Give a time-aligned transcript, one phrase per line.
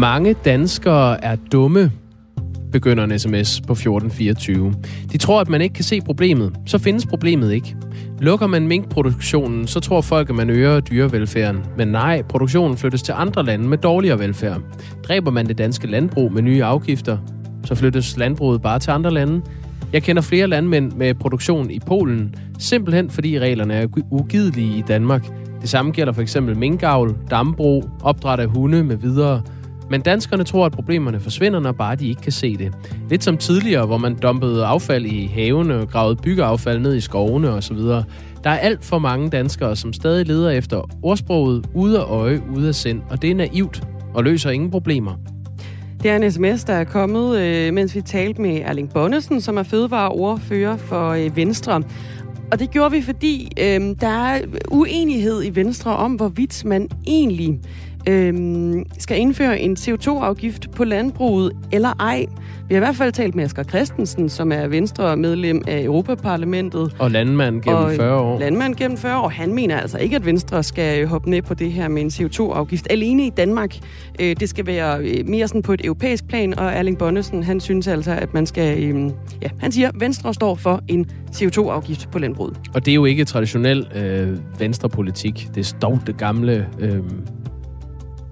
[0.00, 1.92] Mange danskere er dumme,
[2.72, 4.74] begynder en sms på 1424.
[5.12, 6.52] De tror, at man ikke kan se problemet.
[6.66, 7.76] Så findes problemet ikke.
[8.20, 11.60] Lukker man minkproduktionen, så tror folk, at man øger dyrevelfærden.
[11.76, 14.60] Men nej, produktionen flyttes til andre lande med dårligere velfærd.
[15.02, 17.18] Dræber man det danske landbrug med nye afgifter,
[17.64, 19.42] så flyttes landbruget bare til andre lande.
[19.92, 25.30] Jeg kender flere landmænd med produktion i Polen, simpelthen fordi reglerne er ugidelige i Danmark.
[25.60, 29.42] Det samme gælder for eksempel minkavl, dambrug, opdræt af hunde med videre.
[29.90, 32.72] Men danskerne tror, at problemerne forsvinder, når bare de ikke kan se det.
[33.08, 37.76] Lidt som tidligere, hvor man dumpede affald i havene gravede byggeaffald ned i skovene osv.
[37.76, 42.68] Der er alt for mange danskere, som stadig leder efter ordsproget ude af øje, ude
[42.68, 43.82] af sind, og det er naivt
[44.14, 45.12] og løser ingen problemer.
[46.02, 49.56] Det er en sms, der er kommet, øh, mens vi talte med Erling Bonnesen, som
[49.56, 51.82] er fødevareordfører for øh, Venstre.
[52.52, 57.60] Og det gjorde vi, fordi øh, der er uenighed i Venstre om, hvorvidt man egentlig
[58.08, 58.34] øh,
[58.98, 62.26] skal indføre en CO2-afgift på landbruget eller ej.
[62.68, 66.94] Vi har i hvert fald talt med Asger Christensen, som er Venstre medlem af Europaparlamentet.
[66.98, 68.40] Og landmand gennem og 40 år.
[68.40, 69.28] Landmand gennem 40 år.
[69.28, 72.86] Han mener altså ikke, at Venstre skal hoppe ned på det her med en CO2-afgift
[72.90, 73.76] alene i Danmark.
[74.20, 77.60] Øh, det skal være øh, mere sådan på et europæisk plan, og Erling Bonnesen, han
[77.60, 78.84] synes altså, at man skal...
[78.84, 79.10] Øh,
[79.42, 82.56] ja, han siger, at Venstre står for en CO2-afgift på landbruget.
[82.74, 85.48] Og det er jo ikke traditionel øh, venstrepolitik.
[85.54, 86.66] Det er dog det gamle...
[86.80, 87.00] Øh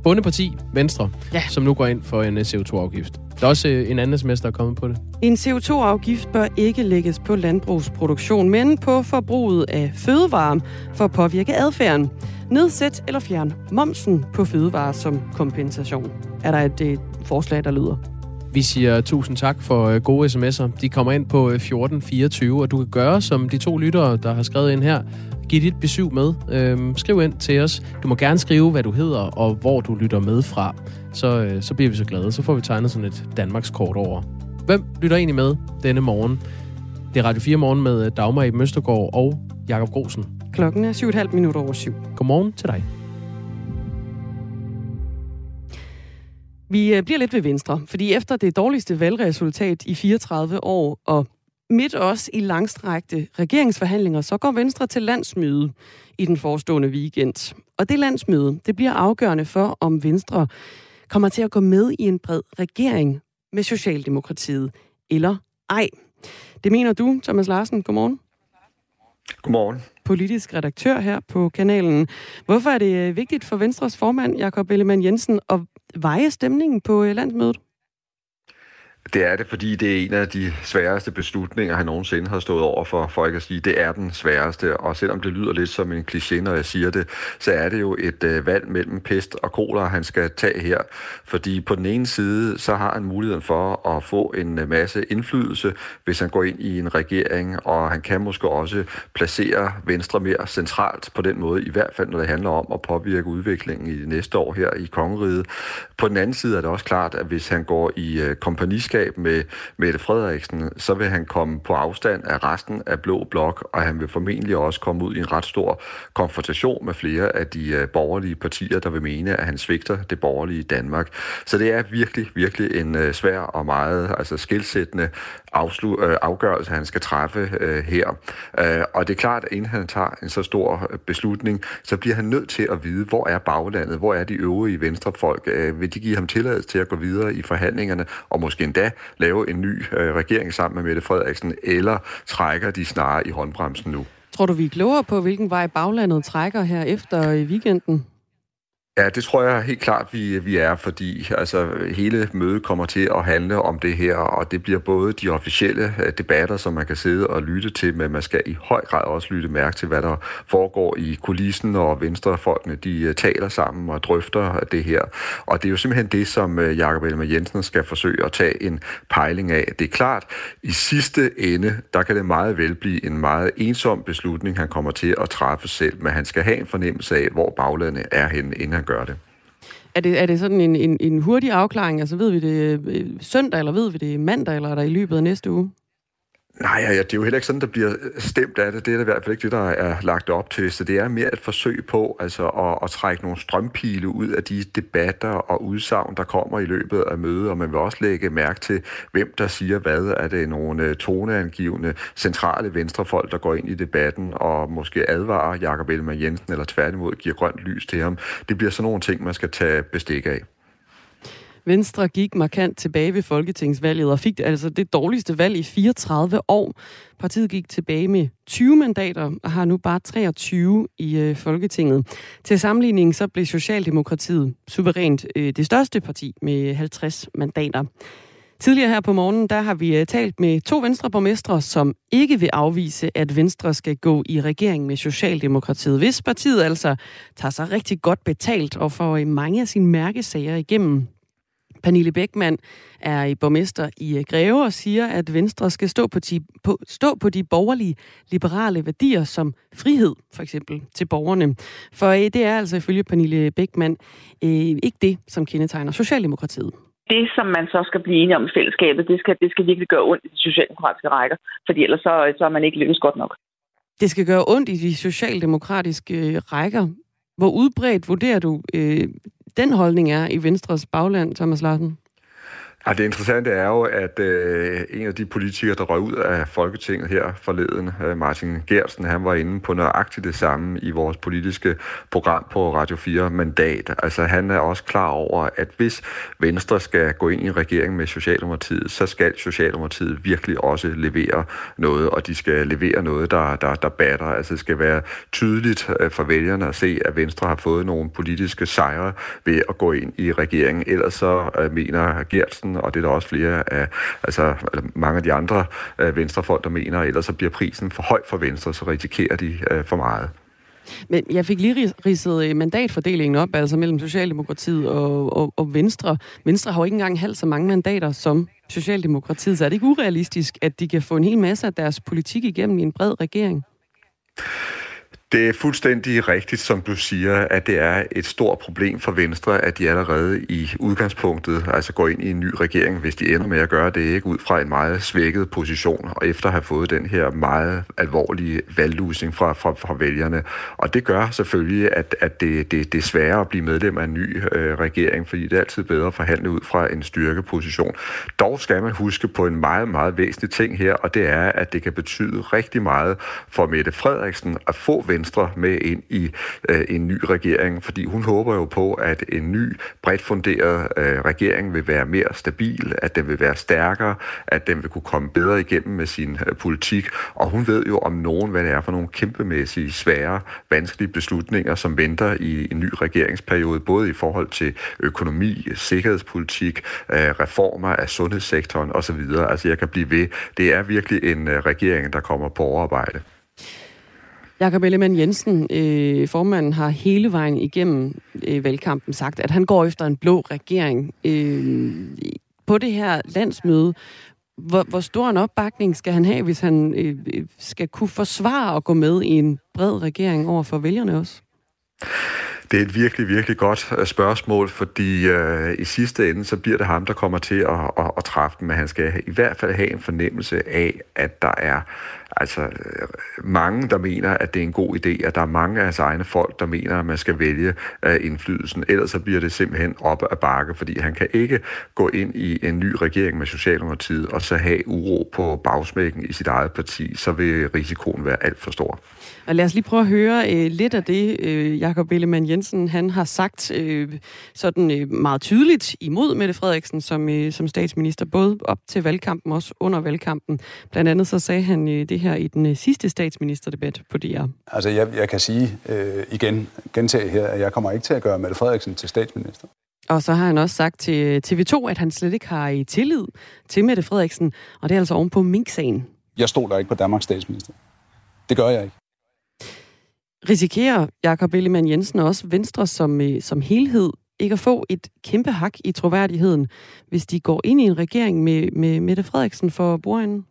[0.09, 1.43] bundeparti, Venstre, ja.
[1.49, 3.21] som nu går ind for en øh, CO2-afgift.
[3.41, 4.97] Der er også øh, en anden sms, der er kommet på det.
[5.23, 10.59] En CO2-afgift bør ikke lægges på landbrugsproduktion, men på forbruget af fødevarer
[10.95, 12.11] for at påvirke adfærden.
[12.51, 16.11] Nedsæt eller fjern momsen på fødevarer som kompensation.
[16.45, 17.97] Er der et, et forslag, der lyder?
[18.53, 20.69] Vi siger tusind tak for øh, gode sms'er.
[20.81, 24.43] De kommer ind på 1424, og du kan gøre som de to lyttere, der har
[24.43, 25.03] skrevet ind her.
[25.49, 26.35] Giv dit besøg med.
[26.53, 27.83] Øhm, skriv ind til os.
[28.03, 30.75] Du må gerne skrive, hvad du hedder og hvor du lytter med fra.
[31.13, 32.33] Så, øh, så bliver vi så glade.
[32.33, 34.23] Så får vi tegnet sådan et Danmarks kort over.
[34.67, 36.41] Hvem lytter egentlig med denne morgen?
[37.15, 39.39] Det er Radio 4 morgen med øh, Dagmar i Møstergaard og
[39.69, 40.25] Jakob Grosen.
[40.53, 41.95] Klokken er 7,5 minutter over syv.
[42.17, 42.85] Godmorgen til dig.
[46.71, 51.27] Vi øh, bliver lidt ved Venstre, fordi efter det dårligste valgresultat i 34 år og
[51.71, 55.73] midt også i langstrækte regeringsforhandlinger, så går Venstre til landsmøde
[56.19, 57.55] i den forestående weekend.
[57.79, 60.47] Og det landsmøde, det bliver afgørende for, om Venstre
[61.09, 63.21] kommer til at gå med i en bred regering
[63.53, 64.71] med Socialdemokratiet
[65.11, 65.37] eller
[65.71, 65.89] ej.
[66.65, 67.83] Det mener du, Thomas Larsen.
[67.83, 68.21] Godmorgen.
[69.43, 69.83] Godmorgen.
[70.05, 72.09] Politisk redaktør her på kanalen.
[72.47, 75.61] Hvorfor er det øh, vigtigt for Venstres formand, Jakob Ellemann Jensen, at
[75.95, 77.61] veje stemningen på øh, landsmødet?
[79.15, 82.63] Det er det, fordi det er en af de sværeste beslutninger, han nogensinde har stået
[82.63, 84.77] over for, for ikke at sige, det er den sværeste.
[84.77, 87.09] Og selvom det lyder lidt som en kliché, når jeg siger det,
[87.39, 90.79] så er det jo et øh, valg mellem pest og kolera, han skal tage her.
[91.25, 95.05] Fordi på den ene side, så har han muligheden for at få en øh, masse
[95.05, 100.21] indflydelse, hvis han går ind i en regering, og han kan måske også placere Venstre
[100.21, 104.03] mere centralt på den måde, i hvert fald når det handler om at påvirke udviklingen
[104.03, 105.47] i næste år her i Kongeriget.
[105.97, 108.98] På den anden side er det også klart, at hvis han går i øh, kompagniskab
[108.99, 109.45] fællesskab med
[109.77, 114.01] Mette Frederiksen, så vil han komme på afstand af resten af Blå Blok, og han
[114.01, 115.83] vil formentlig også komme ud i en ret stor
[116.15, 120.21] konfrontation med flere af de øh, borgerlige partier, der vil mene, at han svigter det
[120.21, 121.09] borgerlige Danmark.
[121.47, 125.09] Så det er virkelig, virkelig en øh, svær og meget altså skilsættende
[125.57, 128.19] afslu- øh, afgørelse, han skal træffe øh, her.
[128.59, 131.97] Øh, og det er klart, at inden han tager en så stor øh, beslutning, så
[131.97, 135.81] bliver han nødt til at vide, hvor er baglandet, hvor er de øvrige venstrefolk, øh,
[135.81, 139.51] vil de give ham tilladelse til at gå videre i forhandlingerne, og måske endda lave
[139.51, 144.07] en ny øh, regering sammen med Mette Frederiksen, eller trækker de snarere i håndbremsen nu?
[144.33, 148.07] Tror du, vi er klogere på, hvilken vej baglandet trækker her efter i weekenden?
[148.99, 153.11] Ja, det tror jeg helt klart, vi, vi er, fordi altså, hele mødet kommer til
[153.15, 156.87] at handle om det her, og det bliver både de officielle øh, debatter, som man
[156.87, 159.89] kan sidde og lytte til, men man skal i høj grad også lytte mærke til,
[159.89, 160.17] hvad der
[160.47, 165.03] foregår i kulissen, og venstrefolkene, de øh, taler sammen og drøfter det her.
[165.47, 168.63] Og det er jo simpelthen det, som øh, Jakob Elmer Jensen skal forsøge at tage
[168.63, 168.81] en
[169.11, 169.73] pejling af.
[169.79, 170.25] Det er klart,
[170.63, 174.91] i sidste ende, der kan det meget vel blive en meget ensom beslutning, han kommer
[174.91, 178.57] til at træffe selv, men han skal have en fornemmelse af, hvor baglandet er henne,
[178.57, 179.17] inden han gøre det.
[179.95, 182.01] Er det, er det sådan en, en, en hurtig afklaring?
[182.01, 184.89] Altså ved vi det øh, søndag, eller ved vi det mandag, eller er der i
[184.91, 185.71] løbet af næste uge?
[186.61, 188.87] Nej, ja, det er jo heller ikke sådan, der bliver stemt af det.
[188.87, 190.73] Det er i hvert fald ikke det, der er lagt op til.
[190.73, 194.45] Så det er mere et forsøg på altså, at, at trække nogle strømpile ud af
[194.45, 197.51] de debatter og udsagn, der kommer i løbet af mødet.
[197.51, 198.83] Og man vil også lægge mærke til,
[199.13, 200.15] hvem der siger hvad.
[200.17, 205.57] Er det nogle øh, toneangivende centrale venstrefolk, der går ind i debatten og måske advarer
[205.57, 208.19] Jakob Ellemann Jensen eller tværtimod giver grønt lys til ham.
[208.49, 210.41] Det bliver sådan nogle ting, man skal tage bestik af.
[211.69, 216.73] Venstre gik markant tilbage ved folketingsvalget og fik altså det dårligste valg i 34 år.
[217.19, 222.07] Partiet gik tilbage med 20 mandater og har nu bare 23 i øh, Folketinget.
[222.45, 227.85] Til sammenligning så blev Socialdemokratiet suverænt øh, det største parti med 50 mandater.
[228.61, 232.51] Tidligere her på morgenen, der har vi øh, talt med to venstreborgmestre, som ikke vil
[232.53, 236.97] afvise, at Venstre skal gå i regering med Socialdemokratiet, hvis partiet altså
[237.37, 241.09] tager sig rigtig godt betalt og får øh, mange af sine mærkesager igennem.
[241.83, 242.59] Pernille Bækman
[243.01, 246.79] er i borgmester i øh, Greve og siger, at Venstre skal stå på, de, på,
[246.87, 247.95] stå på de borgerlige
[248.31, 251.55] liberale værdier som frihed, for eksempel, til borgerne.
[251.93, 253.97] For det er altså ifølge Pernille Bækman
[254.45, 254.51] øh,
[254.83, 256.73] ikke det, som kendetegner Socialdemokratiet
[257.11, 259.89] det, som man så skal blive enige om i fællesskabet, det skal, det skal virkelig
[259.89, 261.37] gøre ondt i de socialdemokratiske rækker,
[261.67, 263.37] fordi ellers så, så er man ikke lykkes godt nok.
[264.01, 266.85] Det skal gøre ondt i de socialdemokratiske øh, rækker.
[267.39, 269.09] Hvor udbredt vurderer du, øh,
[269.57, 271.99] den holdning er i Venstres bagland, Thomas Larsen?
[272.87, 276.49] Ja, det interessante er jo, at øh, en af de politikere, der røg ud af
[276.49, 281.17] Folketinget her forleden, øh, Martin Gersten, han var inde på nøjagtigt det samme i vores
[281.17, 281.77] politiske
[282.11, 283.95] program på Radio 4 Mandat.
[284.03, 286.03] Altså han er også klar over, at hvis
[286.41, 291.45] Venstre skal gå ind i en regering med Socialdemokratiet, så skal Socialdemokratiet virkelig også levere
[291.77, 294.27] noget, og de skal levere noget, der, der, der batter.
[294.27, 295.03] Altså det skal være
[295.33, 299.13] tydeligt øh, for vælgerne at se, at Venstre har fået nogle politiske sejre
[299.45, 300.85] ved at gå ind i regeringen.
[300.87, 302.25] Ellers så øh, mener
[302.69, 303.89] Gersen, og det er der også flere af,
[304.23, 305.65] altså, altså mange af de andre
[305.99, 309.59] øh, venstrefolk, der mener, ellers så bliver prisen for høj for Venstre, så risikerer de
[309.71, 310.31] øh, for meget.
[311.09, 316.17] Men jeg fik lige ridset øh, mandatfordelingen op, altså mellem Socialdemokratiet og, og, og Venstre.
[316.45, 319.87] Venstre har jo ikke engang halvt så mange mandater som Socialdemokratiet, så er det ikke
[319.87, 323.21] urealistisk, at de kan få en hel masse af deres politik igennem i en bred
[323.21, 323.65] regering?
[325.33, 329.65] Det er fuldstændig rigtigt, som du siger, at det er et stort problem for Venstre,
[329.65, 333.47] at de allerede i udgangspunktet altså går ind i en ny regering, hvis de ender
[333.47, 336.63] med at gøre det ikke ud fra en meget svækket position, og efter at have
[336.63, 340.43] fået den her meget alvorlige valglusning fra, fra, fra vælgerne.
[340.77, 344.05] Og det gør selvfølgelig, at, at det, det, det er sværere at blive medlem af
[344.05, 347.95] en ny øh, regering, fordi det er altid bedre at forhandle ud fra en styrkeposition.
[348.39, 351.73] Dog skal man huske på en meget, meget væsentlig ting her, og det er, at
[351.73, 353.17] det kan betyde rigtig meget
[353.49, 355.18] for Mette Frederiksen at få Venstre
[355.57, 356.31] med ind i
[356.69, 361.21] øh, en ny regering, fordi hun håber jo på, at en ny bredt funderet øh,
[361.21, 364.15] regering vil være mere stabil, at den vil være stærkere,
[364.47, 367.99] at den vil kunne komme bedre igennem med sin øh, politik, og hun ved jo
[367.99, 372.81] om nogen, hvad det er for nogle kæmpemæssige, svære, vanskelige beslutninger, som venter i en
[372.81, 376.83] ny regeringsperiode, både i forhold til økonomi, sikkerhedspolitik,
[377.13, 379.21] øh, reformer af sundhedssektoren osv.
[379.49, 380.29] Altså jeg kan blive ved.
[380.57, 383.21] Det er virkelig en øh, regering, der kommer på overarbejde.
[384.61, 389.85] Jakob Ellemann Jensen, øh, formanden, har hele vejen igennem øh, valgkampen sagt, at han går
[389.85, 391.15] efter en blå regering.
[391.25, 391.95] Øh,
[392.67, 393.95] på det her landsmøde,
[394.57, 398.77] hvor, hvor stor en opbakning skal han have, hvis han øh, øh skal kunne forsvare
[398.77, 401.43] at gå med i en bred regering over for vælgerne også?
[402.71, 406.79] Det er et virkelig, virkelig godt øh, spørgsmål, fordi øh, i sidste ende, så bliver
[406.79, 409.57] det ham, der kommer til at, at, at træffe dem, men han skal i hvert
[409.57, 411.81] fald have en fornemmelse af, at der er
[412.41, 413.09] altså øh,
[413.45, 415.99] mange, der mener, at det er en god idé, at der er mange af hans
[415.99, 417.75] egne folk, der mener, at man skal vælge
[418.07, 418.85] uh, indflydelsen.
[418.89, 421.61] Ellers så bliver det simpelthen op ad bakke, fordi han kan ikke
[421.95, 426.33] gå ind i en ny regering med Socialdemokratiet og så have uro på bagsmækken i
[426.33, 427.15] sit eget parti.
[427.17, 429.01] Så vil risikoen være alt for stor.
[429.47, 432.89] Og lad os lige prøve at høre øh, lidt af det, øh, Jakob Ellemann Jensen
[432.89, 434.09] han har sagt øh,
[434.55, 439.53] sådan øh, meget tydeligt imod Mette Frederiksen som, øh, som statsminister, både op til valgkampen
[439.53, 440.61] og også under valgkampen.
[440.93, 444.45] Blandt andet så sagde han øh, det her i den øh, sidste statsministerdebat på DR.
[444.67, 448.23] Altså jeg, jeg kan sige øh, igen, gentage her, at jeg kommer ikke til at
[448.23, 449.69] gøre Mette Frederiksen til statsminister.
[450.09, 453.25] Og så har han også sagt til TV2, at han slet ikke har i tillid
[453.69, 456.07] til Mette Frederiksen, og det er altså oven på Mink-sagen.
[456.39, 457.73] Jeg stoler ikke på Danmarks statsminister.
[458.49, 458.95] Det gør jeg ikke.
[460.49, 465.51] Risikerer Jakob Ellemann Jensen også Venstre som, øh, som helhed ikke at få et kæmpe
[465.51, 466.69] hak i troværdigheden,
[467.09, 470.47] hvis de går ind i en regering med, med Mette Frederiksen for bordenden?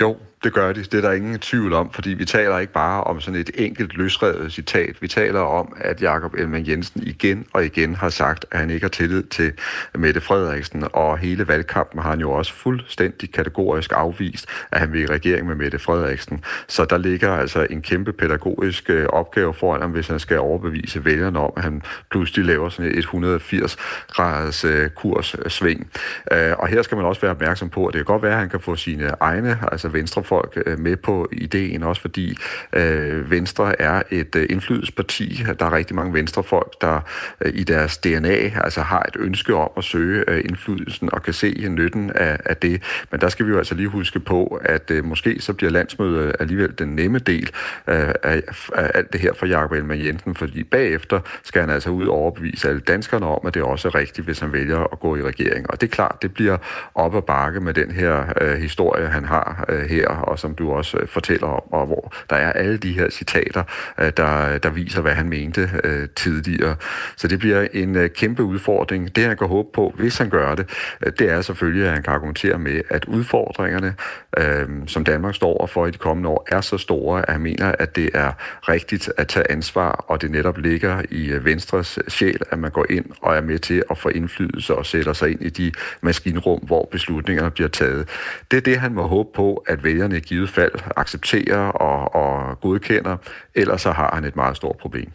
[0.00, 0.82] Jo, det gør de.
[0.82, 3.94] Det er der ingen tvivl om, fordi vi taler ikke bare om sådan et enkelt
[3.94, 5.02] løsredet citat.
[5.02, 8.84] Vi taler om, at Jakob Elman Jensen igen og igen har sagt, at han ikke
[8.84, 9.52] har tillid til
[9.94, 15.00] Mette Frederiksen, og hele valgkampen har han jo også fuldstændig kategorisk afvist, at han vil
[15.00, 16.44] i regering med Mette Frederiksen.
[16.68, 21.04] Så der ligger altså en kæmpe pædagogisk øh, opgave foran ham, hvis han skal overbevise
[21.04, 23.76] vælgerne om, at han pludselig laver sådan et 180
[24.08, 25.90] graders øh, kurssving.
[26.32, 28.38] Øh, og her skal man også være opmærksom på, at det kan godt være, at
[28.38, 32.38] han kan få sine egne, altså venstre folk øh, med på ideen, også fordi
[32.72, 35.44] øh, Venstre er et øh, indflydelsesparti.
[35.58, 37.00] Der er rigtig mange venstrefolk, der
[37.40, 41.32] øh, i deres DNA altså har et ønske om at søge øh, indflydelsen og kan
[41.32, 42.82] se nytten af, af det.
[43.10, 46.36] Men der skal vi jo altså lige huske på, at øh, måske så bliver landsmødet
[46.40, 47.50] alligevel den nemme del
[47.88, 48.42] øh, af,
[48.74, 52.14] af alt det her for Jakob Elmer Jensen, fordi bagefter skal han altså ud og
[52.14, 55.16] overbevise alle danskerne om, at det er også er rigtigt, hvis han vælger at gå
[55.16, 55.70] i regering.
[55.70, 56.56] Og det er klart, det bliver
[56.94, 60.72] op ad bakke med den her øh, historie, han har øh, her, og som du
[60.72, 63.62] også øh, fortæller om, og hvor der er alle de her citater,
[64.00, 66.76] øh, der, der viser, hvad han mente øh, tidligere.
[67.16, 69.16] Så det bliver en øh, kæmpe udfordring.
[69.16, 70.68] Det, han kan håbe på, hvis han gør det,
[71.06, 73.94] øh, det er selvfølgelig, at han kan argumentere med, at udfordringerne,
[74.38, 77.72] øh, som Danmark står overfor i de kommende år, er så store, at han mener,
[77.78, 78.32] at det er
[78.68, 82.86] rigtigt at tage ansvar, og det netop ligger i øh, Venstres sjæl, at man går
[82.90, 86.58] ind og er med til at få indflydelse og sætter sig ind i de maskinrum,
[86.58, 88.08] hvor beslutningerne bliver taget.
[88.50, 92.60] Det er det, han må håbe på, at vælgerne i givet fald accepterer og, og
[92.60, 93.16] godkender,
[93.54, 95.12] ellers så har han et meget stort problem.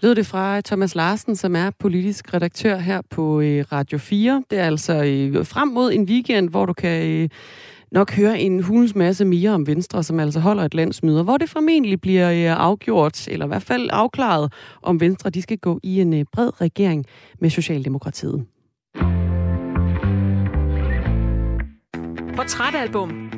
[0.00, 4.44] Lød det fra Thomas Larsen, som er politisk redaktør her på øh, Radio 4.
[4.50, 7.28] Det er altså øh, frem mod en weekend, hvor du kan øh,
[7.92, 11.50] nok høre en hulens masse mere om Venstre, som altså holder et landsmøde, hvor det
[11.50, 14.52] formentlig bliver afgjort, eller i hvert fald afklaret,
[14.82, 17.06] om Venstre de skal gå i en bred regering
[17.40, 18.46] med Socialdemokratiet.
[22.36, 23.37] Portrætalbum.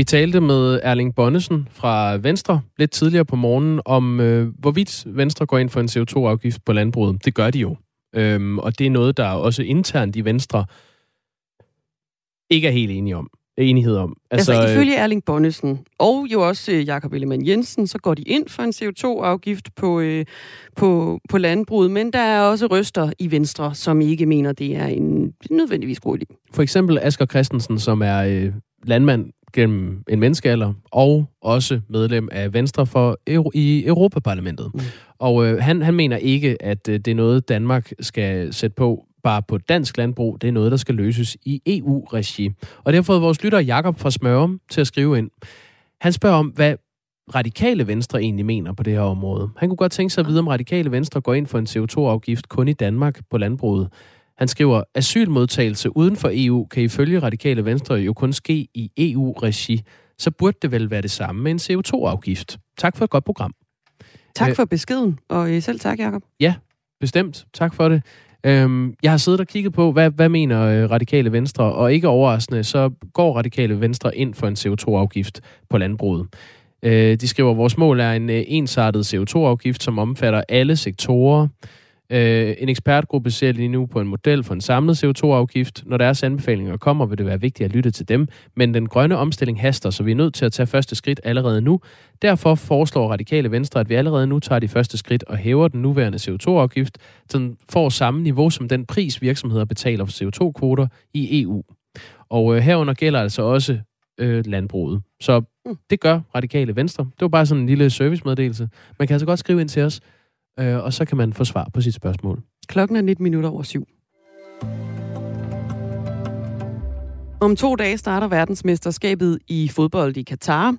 [0.00, 5.46] Vi talte med Erling Bonnesen fra Venstre lidt tidligere på morgenen om, øh, hvorvidt Venstre
[5.46, 7.24] går ind for en CO2-afgift på landbruget.
[7.24, 7.76] Det gør de jo.
[8.14, 10.64] Øhm, og det er noget, der også internt i Venstre
[12.50, 14.16] ikke er helt enige om enighed om.
[14.30, 18.22] Altså, altså ifølge Erling Bonnesen og jo også øh, Jakob Ellemann Jensen, så går de
[18.22, 20.24] ind for en CO2-afgift på, øh,
[20.76, 24.86] på, på landbruget, men der er også røster i Venstre, som ikke mener, det er
[24.86, 26.50] en nødvendigvis god idé.
[26.52, 28.52] For eksempel Asger Christensen, som er øh,
[28.84, 34.70] landmand gennem en menneskealder, og også medlem af Venstre for Euro- i Europaparlamentet.
[34.74, 34.80] Mm.
[35.18, 39.06] Og øh, han, han mener ikke, at øh, det er noget, Danmark skal sætte på
[39.22, 40.40] bare på dansk landbrug.
[40.40, 42.50] Det er noget, der skal løses i EU-regi.
[42.84, 45.30] Og det har fået vores lytter Jakob fra Smørum til at skrive ind.
[46.00, 46.76] Han spørger om, hvad
[47.34, 49.50] radikale venstre egentlig mener på det her område.
[49.56, 52.48] Han kunne godt tænke sig at vide, om radikale venstre går ind for en CO2-afgift
[52.48, 53.88] kun i Danmark på landbruget.
[54.40, 59.82] Han skriver, asylmodtagelse uden for EU kan ifølge radikale venstre jo kun ske i EU-regi.
[60.18, 62.58] Så burde det vel være det samme med en CO2-afgift.
[62.78, 63.54] Tak for et godt program.
[64.36, 66.22] Tak for beskeden, og øh, selv tak, Jacob.
[66.40, 66.54] Ja,
[67.00, 67.46] bestemt.
[67.54, 68.02] Tak for det.
[68.46, 72.08] Øhm, jeg har siddet og kigget på, hvad, hvad mener øh, Radikale Venstre, og ikke
[72.08, 76.26] overraskende, så går Radikale Venstre ind for en CO2-afgift på landbruget.
[76.82, 81.48] Øh, de skriver, at vores mål er en øh, ensartet CO2-afgift, som omfatter alle sektorer.
[82.12, 85.82] Øh, en ekspertgruppe ser lige nu på en model for en samlet CO2-afgift.
[85.86, 88.28] Når deres anbefalinger kommer, vil det være vigtigt at lytte til dem.
[88.56, 91.60] Men den grønne omstilling haster, så vi er nødt til at tage første skridt allerede
[91.60, 91.80] nu.
[92.22, 95.82] Derfor foreslår Radikale Venstre, at vi allerede nu tager de første skridt og hæver den
[95.82, 96.98] nuværende CO2-afgift,
[97.28, 101.62] så den får samme niveau som den pris, virksomheder betaler for CO2-kvoter i EU.
[102.30, 103.78] Og øh, herunder gælder altså også
[104.20, 105.02] øh, landbruget.
[105.20, 105.76] Så mm.
[105.90, 107.04] det gør Radikale Venstre.
[107.04, 108.68] Det var bare sådan en lille servicemeddelelse.
[108.98, 110.00] Man kan altså godt skrive ind til os
[110.58, 112.42] øh, og så kan man få svar på sit spørgsmål.
[112.68, 113.86] Klokken er 19 minutter over syv.
[117.40, 120.76] Om to dage starter verdensmesterskabet i fodbold i Katar,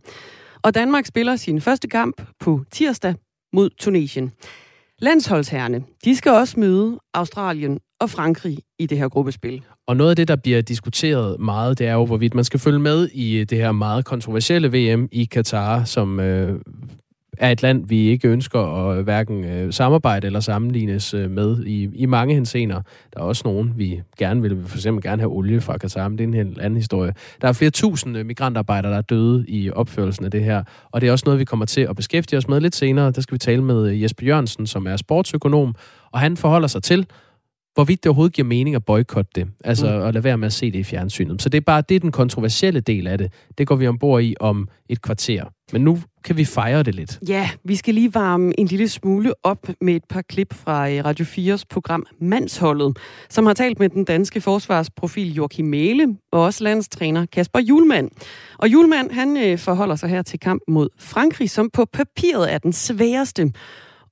[0.64, 3.16] og Danmark spiller sin første kamp på tirsdag
[3.54, 4.32] mod Tunesien.
[5.00, 9.64] Landsholdsherrene, de skal også møde Australien og Frankrig i det her gruppespil.
[9.88, 12.80] Og noget af det, der bliver diskuteret meget, det er jo, hvorvidt man skal følge
[12.80, 16.60] med i det her meget kontroversielle VM i Katar, som øh,
[17.42, 21.66] er et land, vi ikke ønsker at øh, hverken øh, samarbejde eller sammenlignes øh, med
[21.66, 22.82] i, i mange hensener.
[23.14, 26.18] Der er også nogen, vi gerne vil, for eksempel gerne have olie fra Katar, men
[26.18, 27.14] det er en helt anden historie.
[27.42, 31.02] Der er flere tusind øh, migrantarbejdere, der er døde i opførelsen af det her, og
[31.02, 33.12] det er også noget, vi kommer til at beskæftige os med lidt senere.
[33.12, 35.76] Der skal vi tale med øh, Jesper Jørgensen, som er sportsøkonom,
[36.12, 37.06] og han forholder sig til,
[37.74, 39.48] hvorvidt det overhovedet giver mening at boykotte det.
[39.64, 40.04] Altså mm.
[40.04, 41.42] at lade være med at se det i fjernsynet.
[41.42, 43.34] Så det er bare det er den kontroversielle del af det.
[43.58, 45.44] Det går vi ombord i om et kvarter.
[45.74, 47.20] Men nu kan vi fejre det lidt.
[47.28, 51.06] Ja, vi skal lige varme en lille smule op med et par klip fra øh,
[51.06, 52.98] Radio 4's program Mandsholdet,
[53.30, 58.12] som har talt med den danske forsvarsprofil Joachim Mæle og også landstræner Kasper Julemand.
[58.58, 62.58] Og Julemand, han øh, forholder sig her til kamp mod Frankrig, som på papiret er
[62.58, 63.52] den sværeste.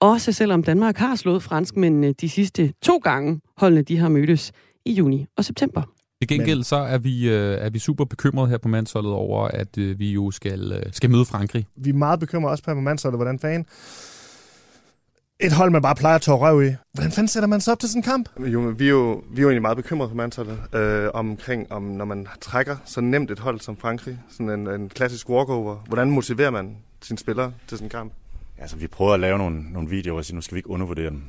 [0.01, 4.51] Også selvom Danmark har slået franskmændene de sidste to gange, holdene de har mødtes
[4.85, 5.81] i juni og september.
[6.21, 9.77] Til gengæld så er vi, øh, er vi super bekymrede her på mandsholdet over, at
[9.77, 11.65] øh, vi jo skal, øh, skal møde Frankrig.
[11.75, 13.65] Vi er meget bekymrede også på mandsholdet, hvordan fanden
[15.39, 16.71] et hold, man bare plejer at tage røv i.
[16.93, 18.29] Hvordan fanden sætter man sig op til sådan en kamp?
[18.39, 21.83] Jo, vi er jo, vi er jo egentlig meget bekymrede på mandsholdet øh, omkring, om
[21.83, 26.11] når man trækker så nemt et hold som Frankrig, sådan en, en klassisk walkover, hvordan
[26.11, 28.13] motiverer man sine spillere til sådan en kamp?
[28.59, 31.09] Altså, vi prøver at lave nogle, nogle videoer og sige, nu skal vi ikke undervurdere
[31.09, 31.23] dem.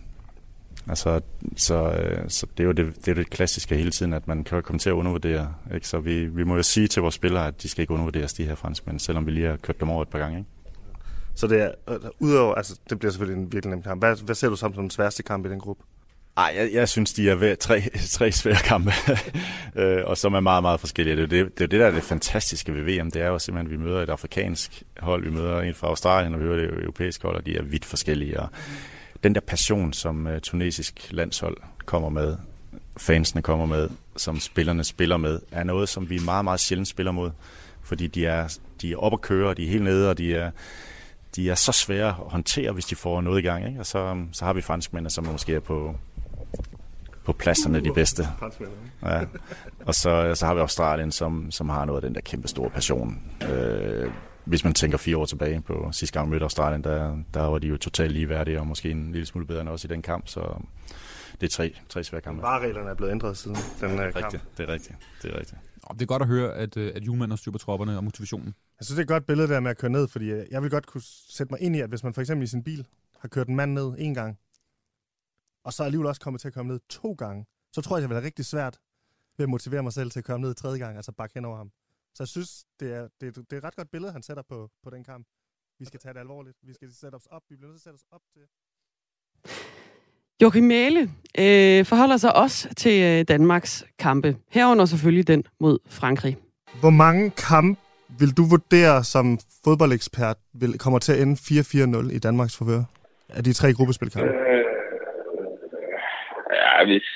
[0.88, 1.20] Altså,
[1.56, 4.44] så, øh, så det er jo det, det, er det klassiske hele tiden, at man
[4.44, 5.54] kan komme til at undervurdere.
[5.74, 5.88] Ikke?
[5.88, 8.44] Så vi, vi må jo sige til vores spillere, at de skal ikke undervurderes, de
[8.44, 10.38] her franskmænd, selvom vi lige har kørt dem over et par gange.
[10.38, 10.50] Ikke?
[11.34, 14.02] Så det er, øh, udover, altså, det bliver selvfølgelig en virkelig nem kamp.
[14.02, 15.84] Hvad, hvad ser du som, som den sværeste kamp i den gruppe?
[16.36, 17.82] Ej, jeg, jeg synes, de er ved tre,
[18.18, 18.92] tre svære kampe,
[19.80, 21.16] øh, og som er meget, meget forskellige.
[21.16, 23.10] Det er det, det, er det, der er det fantastiske ved VM.
[23.10, 26.34] Det er jo simpelthen, at vi møder et afrikansk hold, vi møder en fra Australien,
[26.34, 28.40] og vi møder et europæisk hold, og de er vidt forskellige.
[28.40, 28.48] Og
[29.24, 32.36] den der passion, som uh, tunesisk landshold kommer med,
[32.96, 37.12] fansene kommer med, som spillerne spiller med, er noget, som vi meget, meget sjældent spiller
[37.12, 37.30] mod.
[37.82, 40.50] Fordi de er, de er op at køre, de er helt nede, og de er,
[41.36, 43.66] de er så svære at håndtere, hvis de får noget i gang.
[43.66, 43.80] Ikke?
[43.80, 45.96] Og så, så har vi franskmændene, som måske er på,
[47.24, 48.22] på pladserne de bedste.
[49.02, 49.24] Ja.
[49.86, 52.70] Og så, så har vi Australien, som, som har noget af den der kæmpe store
[52.70, 53.22] passion.
[53.50, 54.10] Øh,
[54.44, 57.58] hvis man tænker fire år tilbage på sidste gang, vi mødte Australien, der, der var
[57.58, 60.28] de jo totalt ligeværdige, og måske en lille smule bedre end også i den kamp,
[60.28, 60.62] så
[61.40, 62.42] det er tre, tre svære kampe.
[62.42, 64.40] Varereglerne er blevet ændret siden den uh, rigtigt, kamp.
[64.56, 65.60] Det er rigtigt, det er rigtigt.
[65.92, 68.46] Det er godt at høre, at, øh, at Julemand har styr på tropperne og motivationen.
[68.46, 70.62] Jeg synes, det er et godt billede der med at køre ned, fordi øh, jeg
[70.62, 72.86] vil godt kunne sætte mig ind i, at hvis man for eksempel i sin bil
[73.18, 74.38] har kørt en mand ned en gang,
[75.64, 78.08] og så alligevel også kommet til at komme ned to gange, så tror jeg, det
[78.08, 78.80] vil være rigtig svært
[79.38, 81.56] ved at motivere mig selv til at komme ned tredje gang, altså bakke hen over
[81.56, 81.70] ham.
[82.14, 84.70] Så jeg synes, det er, det, det er et ret godt billede, han sætter på,
[84.84, 85.26] på den kamp.
[85.78, 86.56] Vi skal tage det alvorligt.
[86.62, 87.42] Vi skal sætte os op.
[87.48, 88.42] Vi bliver nødt til at sætte os op til.
[90.42, 91.00] Joachim Mæle
[91.38, 94.36] øh, forholder sig også til øh, Danmarks kampe.
[94.48, 96.36] Herunder selvfølgelig den mod Frankrig.
[96.80, 97.80] Hvor mange kampe
[98.18, 102.82] vil du vurdere som fodboldekspert vil, kommer til at ende 4-4-0 i Danmarks forvør
[103.28, 104.30] af de tre gruppespilkampe?
[104.30, 104.59] Øh,
[106.80, 107.08] ja, hvis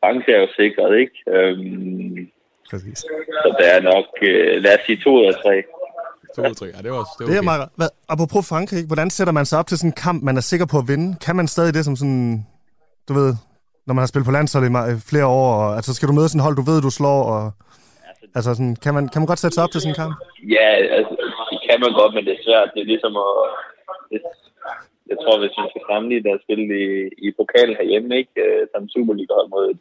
[0.00, 1.16] Frankrig er jo sikret, ikke?
[1.34, 2.30] Øhm,
[2.70, 2.98] Præcis.
[3.42, 5.54] Så det er nok, øh, lad os sige to eller tre.
[6.36, 7.50] To eller tre, ja, det var, det var Det er okay.
[7.50, 7.68] meget.
[7.78, 10.66] Hvad, apropos Frankrig, hvordan sætter man sig op til sådan en kamp, man er sikker
[10.72, 11.08] på at vinde?
[11.26, 12.46] Kan man stadig det som sådan,
[13.08, 13.30] du ved,
[13.86, 16.46] når man har spillet på landshold i flere år, og, altså skal du møde sådan
[16.46, 17.42] hold, du ved, du slår, og
[18.36, 20.14] altså sådan, kan man, kan man godt sætte sig op til sådan en kamp?
[20.56, 21.14] Ja, altså,
[21.50, 22.68] det kan man godt, men det er svært.
[22.74, 23.32] Det er ligesom at...
[24.10, 24.20] Det,
[25.10, 26.86] jeg tror, hvis man skal sammenligne det at spille i,
[27.26, 28.34] i pokalen herhjemme, ikke?
[28.44, 29.80] Øh, Som Superliga-hold mod et,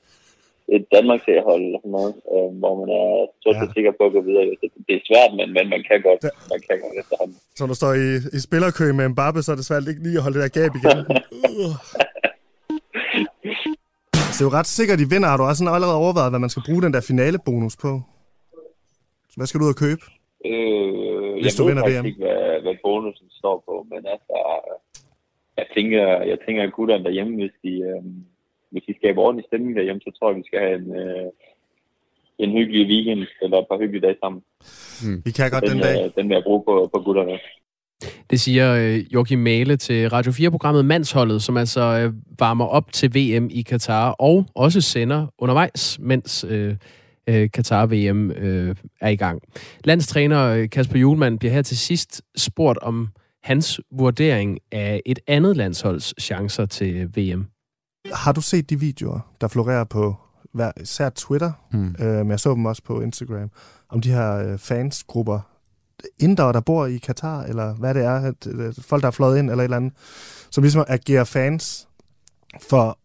[0.76, 3.08] et Danmarks hold eller sådan noget, øh, hvor man er
[3.44, 3.74] så ja.
[3.76, 4.44] sikker på at gå videre.
[4.62, 6.22] Det, det er svært, men, men man kan godt.
[6.54, 7.38] Man kan godt efterhånden.
[7.56, 10.18] Så når du står i, i spillerkø med Mbappe, så er det svært ikke lige
[10.20, 10.98] at holde det der gab igen.
[11.64, 11.76] Uh.
[14.36, 15.30] Det er jo ret sikkert, de vinder.
[15.32, 17.92] Har du også sådan allerede overvejet, hvad man skal bruge den der finale-bonus på?
[19.32, 20.04] Så hvad skal du ud og købe?
[20.50, 22.10] Øh, Hvis jeg du ved vinder faktisk VM.
[22.10, 24.36] ikke, hvad, hvad bonusen står på, men altså,
[25.62, 28.04] jeg tænker, jeg tænker at gutterne derhjemme, hvis de, øh,
[28.72, 31.30] hvis de skaber ordentlig stemning derhjemme, så tror jeg, vi skal have en, øh,
[32.44, 34.42] en hyggelig weekend, eller et par hyggelige dage sammen.
[35.02, 35.22] Hmm.
[35.26, 36.12] Vi kan godt den, den dag.
[36.18, 37.40] Den vil jeg bruge på, på gutterne.
[38.30, 43.10] Det siger øh, Joachim Male til Radio 4-programmet Mandsholdet, som altså øh, varmer op til
[43.16, 46.76] VM i Katar, og også sender undervejs, mens øh,
[47.30, 49.42] øh, Katar-VM øh, er i gang.
[49.84, 53.08] Landstræner øh, Kasper Julemand bliver her til sidst spurgt om
[53.44, 57.46] hans vurdering af et andet landsholds chancer til VM.
[58.14, 60.16] Har du set de videoer, der florerer på
[60.54, 61.96] hver, især Twitter, Hmm.
[62.00, 63.50] øh, men jeg så dem også på Instagram,
[63.90, 65.40] om de her øh, fansgrupper,
[66.20, 69.40] indere, der bor i Katar, eller hvad det er, at, øh, folk, der er fløjet
[69.40, 69.94] ind, eller et eller andet,
[70.52, 71.88] som ligesom agerer fans
[72.70, 73.00] for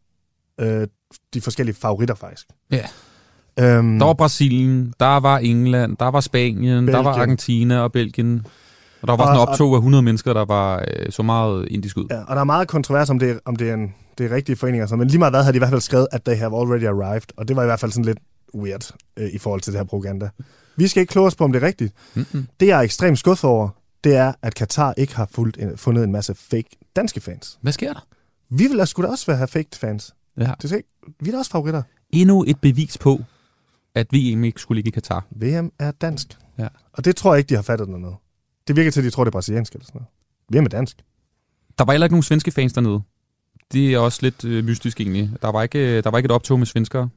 [0.61, 0.87] øh,
[1.35, 2.47] de forskellige favoritter, faktisk.
[2.71, 2.87] Ja.
[3.61, 6.87] Øhm, Der var Brasilien, der var England, der var Spanien, Belgien.
[6.87, 7.19] der var.
[7.19, 8.47] Argentina og Belgien.
[9.05, 11.69] Og der var sådan en Og- optog af 100 mennesker, der var øh, så meget
[11.71, 12.07] indisk ud.
[12.11, 14.57] Ja, og der er meget kontrovers om det, om det er en det er rigtige
[14.57, 16.61] foreninger, så, men lige meget hvad havde de i hvert fald skrevet, at they have
[16.61, 18.19] already arrived, og det var i hvert fald sådan lidt
[18.55, 20.29] weird øh, i forhold til det her propaganda.
[20.77, 21.93] Vi skal ikke kloge os på, om det er rigtigt.
[22.15, 22.47] Mm-mm.
[22.61, 23.69] Det, jeg er ekstremt skuffet over,
[24.05, 27.59] det er, at Katar ikke har fulgt, en, fundet en masse fake danske fans.
[27.63, 28.07] Hvad sker der?
[28.51, 30.15] Vi vil da sgu da også være have fake fans.
[30.39, 30.53] Ja.
[30.63, 30.89] Det skal ikke,
[31.21, 31.83] Vi er da også favoritter.
[32.11, 33.21] Endnu et bevis på,
[33.95, 35.25] at VM ikke skulle ligge i Katar.
[35.31, 36.37] VM er dansk.
[36.59, 36.69] Ja.
[36.93, 38.17] Og det tror jeg ikke, de har fattet noget.
[38.69, 40.01] Det virker til, at de tror, det er brasiliansk eller sådan
[40.51, 40.61] noget.
[40.61, 40.97] VM er dansk.
[41.79, 43.03] Der var heller ikke nogen svenske fans dernede.
[43.73, 45.31] Det er også lidt øh, mystisk egentlig.
[45.43, 47.09] Der var, ikke, der var ikke et optog med svenskere.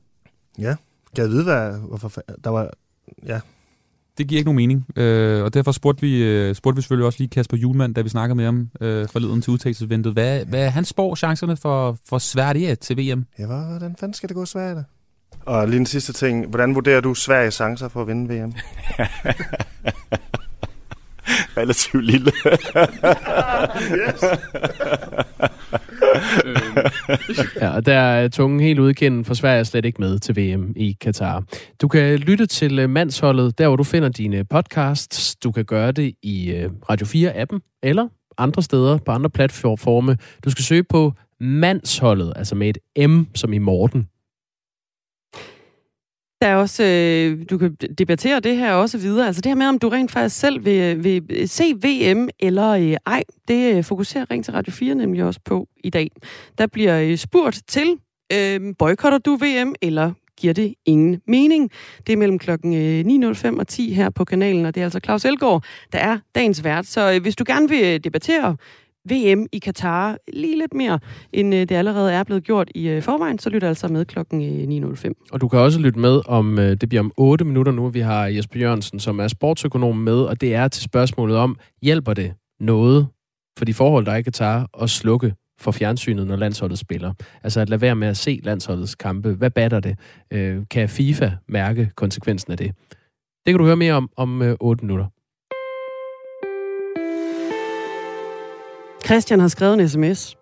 [0.59, 0.75] Ja.
[1.15, 2.11] Kan jeg vide, hvad, hvorfor
[2.43, 2.69] der var...
[3.25, 3.39] Ja.
[4.17, 4.85] Det giver ikke nogen mening.
[4.95, 8.09] Øh, og derfor spurgte vi, øh, spurgte vi selvfølgelig også lige Kasper Julemand, da vi
[8.09, 10.13] snakkede med ham øh, forleden til udtagelsesventet.
[10.13, 13.25] Hvad, hvad er hans spår chancerne for, for Sverige til VM?
[13.39, 14.83] Ja, hvordan fanden skal det gå Sverige da?
[15.45, 16.47] Og lige en sidste ting.
[16.47, 18.53] Hvordan vurderer du Sveriges chancer for at vinde VM?
[21.57, 22.31] Relativt lille.
[23.97, 24.23] yes.
[27.61, 30.73] Ja, og der er tungen helt udkendt, for Sverige er slet ikke med til VM
[30.75, 31.43] i Katar.
[31.81, 35.35] Du kan lytte til øh, Mandsholdet, der hvor du finder dine podcasts.
[35.35, 40.17] Du kan gøre det i øh, Radio 4-appen, eller andre steder på andre platforme.
[40.45, 44.07] Du skal søge på Mandsholdet, altså med et M som i Morten.
[46.41, 49.27] Der er også, øh, du kan debattere det her også videre.
[49.27, 52.95] Altså det her med, om du rent faktisk selv vil, vil se VM eller øh,
[53.05, 56.11] ej, det øh, fokuserer Ring til Radio 4 nemlig også på i dag.
[56.57, 57.95] Der bliver øh, spurgt til,
[58.33, 61.71] øh, boykotter du VM, eller giver det ingen mening?
[62.07, 64.99] Det er mellem klokken øh, 9.05 og 10 her på kanalen, og det er altså
[65.03, 66.85] Claus Elgaard, der er dagens vært.
[66.85, 68.55] Så øh, hvis du gerne vil øh, debattere
[69.09, 70.99] VM i Katar lige lidt mere,
[71.33, 74.41] end øh, det allerede er blevet gjort i øh, forvejen, så lyt altså med klokken
[74.81, 75.11] øh, 9.05.
[75.31, 78.25] Og du kan også lytte med om, det bliver om 8 minutter nu, vi har
[78.25, 83.07] Jesper Jørgensen, som er sportsøkonom med, og det er til spørgsmålet om, hjælper det noget
[83.57, 87.13] for de forhold, der er i Katar, at slukke for fjernsynet, når landsholdet spiller?
[87.43, 89.33] Altså at lade være med at se landsholdets kampe.
[89.33, 89.99] Hvad batter det?
[90.31, 92.71] Øh, kan FIFA mærke konsekvensen af det?
[93.45, 95.05] Det kan du høre mere om om øh, 8 minutter.
[99.07, 100.35] Christian har skrevet en sms.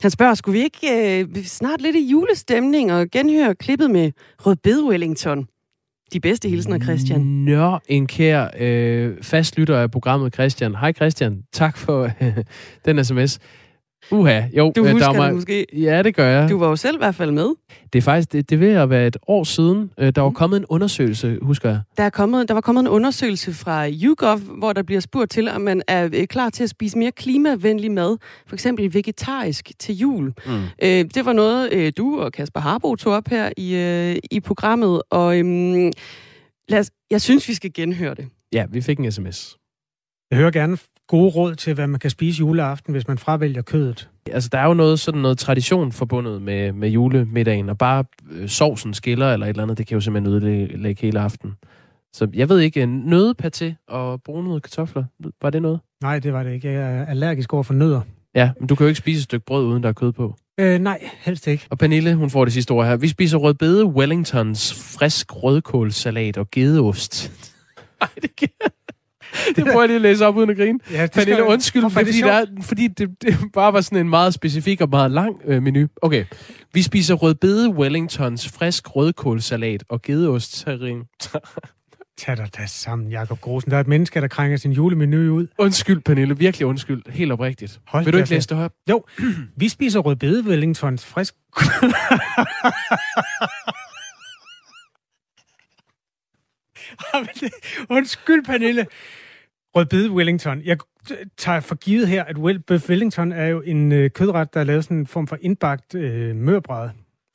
[0.00, 4.12] Han spørger, skulle vi ikke øh, snart lidt i julestemning og genhøre klippet med
[4.46, 5.46] Rødbed Wellington?
[6.12, 7.20] De bedste hilsener, Christian.
[7.20, 10.74] Nå, en kær øh, fastlytter af programmet, Christian.
[10.74, 12.36] Hej Christian, tak for øh,
[12.84, 13.38] den sms.
[14.10, 14.72] Uha, jo.
[14.76, 15.66] Du øh, husker Dagmar, det måske.
[15.72, 16.48] Ja, det gør jeg.
[16.48, 17.48] Du var jo selv i hvert fald med.
[17.92, 19.90] Det er faktisk, det, det vil at være et år siden.
[19.98, 21.80] Øh, der var kommet en undersøgelse, husker jeg.
[21.96, 25.48] Der, er kommet, der var kommet en undersøgelse fra YouGov, hvor der bliver spurgt til,
[25.48, 29.96] om man er øh, klar til at spise mere klimavenlig mad, for eksempel vegetarisk til
[29.98, 30.32] jul.
[30.46, 30.52] Mm.
[30.82, 34.40] Øh, det var noget, øh, du og Kasper Harbo tog op her i, øh, i
[34.40, 35.92] programmet, og øhm,
[36.68, 38.26] lad os, jeg synes, vi skal genhøre det.
[38.52, 39.56] Ja, vi fik en sms.
[40.30, 44.08] Jeg hører gerne gode råd til, hvad man kan spise juleaften, hvis man fravælger kødet.
[44.30, 48.48] Altså, der er jo noget, sådan noget tradition forbundet med, med julemiddagen, og bare øh,
[48.48, 51.52] sovsen skiller eller et eller andet, det kan jo simpelthen ødelægge hele aften.
[52.12, 55.04] Så jeg ved ikke, en nødpaté og brunede kartofler,
[55.42, 55.80] var det noget?
[56.02, 56.72] Nej, det var det ikke.
[56.72, 58.00] Jeg er allergisk over for nødder.
[58.34, 60.34] Ja, men du kan jo ikke spise et stykke brød, uden der er kød på.
[60.60, 61.66] Øh, nej, helst ikke.
[61.70, 62.96] Og Pernille, hun får det sidste ord her.
[62.96, 67.32] Vi spiser rødbede Wellingtons, frisk rødkålsalat og gedeost.
[68.00, 68.48] Ej, det kan
[69.56, 70.78] det prøver jeg lige at læse op uden at grine.
[70.90, 73.80] Ja, det Pernille, undskyld, Hvorfor er det fordi, der, er- fordi det, det bare var
[73.80, 75.86] sådan en meget specifik og meget lang øh, menu.
[76.02, 76.24] Okay.
[76.74, 81.04] Vi spiser rødbede Wellingtons, frisk rødkålsalat og gedeost terrine.
[82.18, 83.70] Tag dig da sammen, Jakob Grosen.
[83.70, 85.46] Der er et menneske, der krænger sin julemenu ud.
[85.58, 86.38] Undskyld, Pernille.
[86.38, 87.02] Virkelig undskyld.
[87.08, 87.80] Helt oprigtigt.
[87.86, 88.72] Hold Vil du ikke læse det op?
[88.90, 89.04] Jo,
[89.56, 91.34] vi spiser rødbede Wellingtons frisk...
[97.90, 98.86] Undskyld, Pernille.
[99.76, 100.62] Rødbede Wellington.
[100.62, 100.78] Jeg
[101.36, 104.64] tager for givet her, at Well- Bøf Wellington er jo en øh, kødret, der er
[104.64, 106.88] lavet sådan en form for indbagt øh, mørbræd.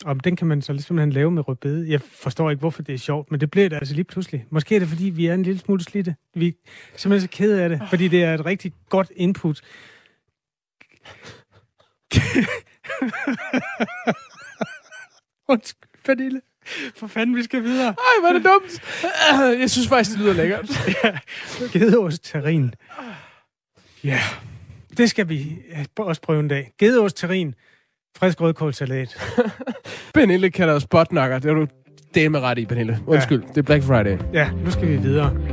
[0.05, 1.91] Og den kan man så simpelthen lave med rødbede.
[1.91, 4.45] Jeg forstår ikke, hvorfor det er sjovt, men det bliver det altså lige pludselig.
[4.49, 6.15] Måske er det, fordi vi er en lille smule slidte.
[6.35, 6.51] Vi er
[6.95, 9.61] simpelthen så kede af det, fordi det er et rigtig godt input.
[15.49, 16.41] Undskyld, Pernille.
[16.99, 17.87] For fanden, vi skal videre.
[17.87, 18.81] Ej, hvor er det dumt.
[19.61, 20.69] Jeg synes faktisk, det lyder lækkert.
[21.03, 21.19] ja,
[21.73, 22.73] gedeost terrin.
[24.03, 24.19] Ja,
[24.97, 26.71] det skal vi øh, også prøve en dag.
[26.79, 27.55] Gedeost terrin,
[28.17, 29.17] frisk rødkålsalat.
[30.13, 31.39] Pernille kalder os botnakker.
[31.39, 31.67] Det er du
[32.15, 32.99] del med ret i, Pernille.
[33.07, 33.41] Undskyld.
[33.41, 33.47] Ja.
[33.47, 34.17] Det er Black Friday.
[34.33, 35.46] Ja, nu skal vi videre.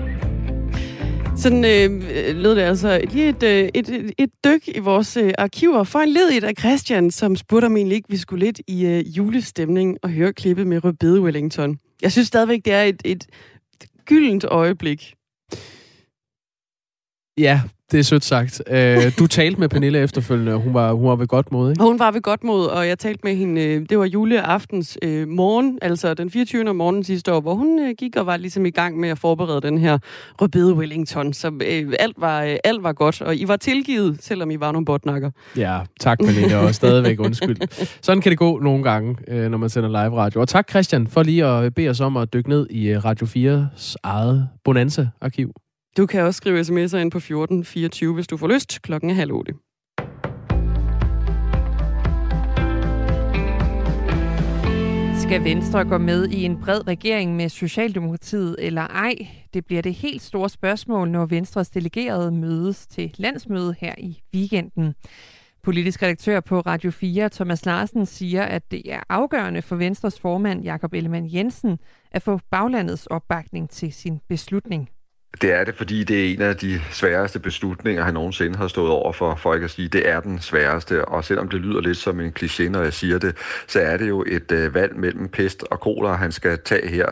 [1.37, 5.33] Sådan øh, lød det altså lige et, øh, et, et, et dyk i vores øh,
[5.39, 5.85] arkiver.
[5.85, 9.17] For en ledigt af Christian, som spurgte om egentlig ikke, vi skulle lidt i øh,
[9.17, 11.79] julestemning og høre klippet med Rødbede Wellington.
[12.03, 13.27] Jeg synes stadigvæk, det er et, et
[14.05, 15.15] gyldent øjeblik.
[17.39, 17.61] Ja,
[17.95, 18.63] det er sødt sagt.
[18.71, 18.77] Uh,
[19.19, 21.83] du talte med Pernille efterfølgende, og hun var, hun var ved godt mod, ikke?
[21.83, 25.29] Hun var ved godt mod, og jeg talte med hende, øh, det var juleaftens øh,
[25.29, 26.71] morgen, altså den 24.
[26.71, 29.19] om morgenen sidste år, hvor hun øh, gik og var ligesom i gang med at
[29.19, 29.99] forberede den her
[30.41, 31.33] rødbede Wellington.
[31.33, 34.73] Så øh, alt, var, øh, alt var godt, og I var tilgivet, selvom I var
[34.73, 35.31] nogle botnakker.
[35.57, 37.57] Ja, tak Pernille, og stadigvæk undskyld.
[38.03, 40.41] Sådan kan det gå nogle gange, øh, når man sender live radio.
[40.41, 43.27] Og tak Christian for lige at bede os om at dykke ned i øh, Radio
[43.27, 45.53] 4's eget Bonanza-arkiv.
[45.97, 48.83] Du kan også skrive sms'er ind på 1424, hvis du får lyst.
[48.83, 49.55] Klokken er halv otte.
[55.23, 59.15] Skal Venstre gå med i en bred regering med Socialdemokratiet eller ej?
[59.55, 64.95] Det bliver det helt store spørgsmål, når Venstres delegerede mødes til landsmøde her i weekenden.
[65.63, 70.63] Politisk redaktør på Radio 4, Thomas Larsen, siger, at det er afgørende for Venstres formand,
[70.63, 71.79] Jakob Ellemann Jensen,
[72.11, 74.89] at få baglandets opbakning til sin beslutning.
[75.43, 78.91] Det er det, fordi det er en af de sværeste beslutninger, han nogensinde har stået
[78.91, 81.05] over for, for ikke at sige, det er den sværeste.
[81.05, 84.09] Og selvom det lyder lidt som en kliché, når jeg siger det, så er det
[84.09, 87.07] jo et øh, valg mellem pest og kolera, han skal tage her.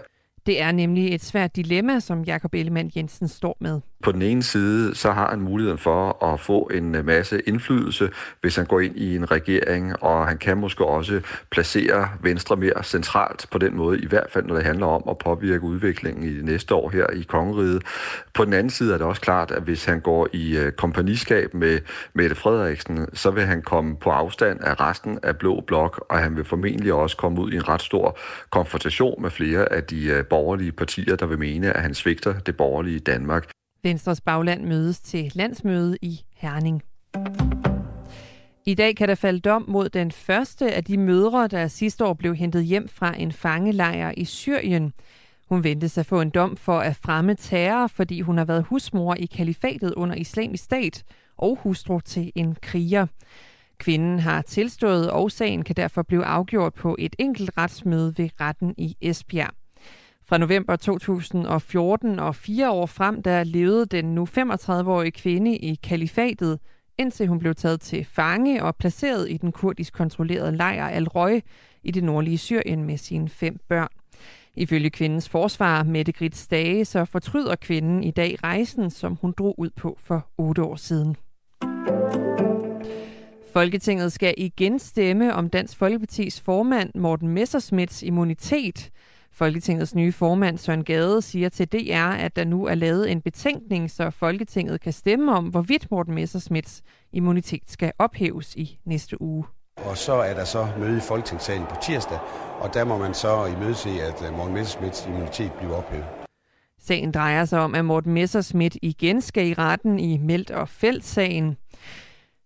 [0.47, 3.81] Det er nemlig et svært dilemma, som Jakob Ellemann Jensen står med.
[4.03, 8.11] På den ene side, så har han muligheden for at få en øh, masse indflydelse,
[8.41, 12.85] hvis han går ind i en regering, og han kan måske også placere Venstre mere
[12.85, 16.37] centralt på den måde, i hvert fald når det handler om at påvirke udviklingen i
[16.37, 17.83] det næste år her i Kongeriget.
[18.35, 21.55] På den anden side er det også klart, at hvis han går i øh, kompagniskab
[21.55, 21.79] med
[22.15, 26.37] Mette Frederiksen, så vil han komme på afstand af resten af Blå Blok, og han
[26.37, 28.19] vil formentlig også komme ud i en ret stor
[28.51, 32.57] konfrontation med flere af de øh, borgerlige partier, der vil mene, at han svigter det
[32.57, 33.49] borgerlige Danmark.
[33.85, 36.83] Venstres bagland mødes til landsmøde i Herning.
[38.67, 42.15] I dag kan der falde dom mod den første af de mødre, der sidste år
[42.15, 44.93] blev hentet hjem fra en fangelejr i Syrien.
[45.49, 49.15] Hun ventes at få en dom for at fremme terror, fordi hun har været husmor
[49.15, 51.05] i kalifatet under islamisk stat
[51.37, 53.07] og hustru til en kriger.
[53.79, 58.75] Kvinden har tilstået, og sagen kan derfor blive afgjort på et enkelt retsmøde ved retten
[58.79, 59.62] i Esbjerg.
[60.33, 66.59] Fra november 2014 og fire år frem, der levede den nu 35-årige kvinde i kalifatet,
[66.99, 71.41] indtil hun blev taget til fange og placeret i den kurdisk kontrollerede lejr Al-Røy
[71.83, 73.89] i det nordlige Syrien med sine fem børn.
[74.55, 79.55] Ifølge kvindens forsvar, Mette Grits Stage, så fortryder kvinden i dag rejsen, som hun drog
[79.59, 81.17] ud på for otte år siden.
[83.53, 88.91] Folketinget skal igen stemme om Dansk Folkepartis formand Morten Messersmiths immunitet.
[89.35, 93.91] Folketingets nye formand Søren Gade siger til DR, at der nu er lavet en betænkning,
[93.91, 99.45] så Folketinget kan stemme om, hvorvidt Morten Messersmiths immunitet skal ophæves i næste uge.
[99.77, 102.19] Og så er der så møde i Folketingssalen på tirsdag,
[102.61, 106.05] og der må man så imødese, at øh, Morten Messersmiths immunitet bliver ophævet.
[106.81, 111.57] Sagen drejer sig om, at Morten Messersmith igen skal i retten i Meldt og Felt-sagen.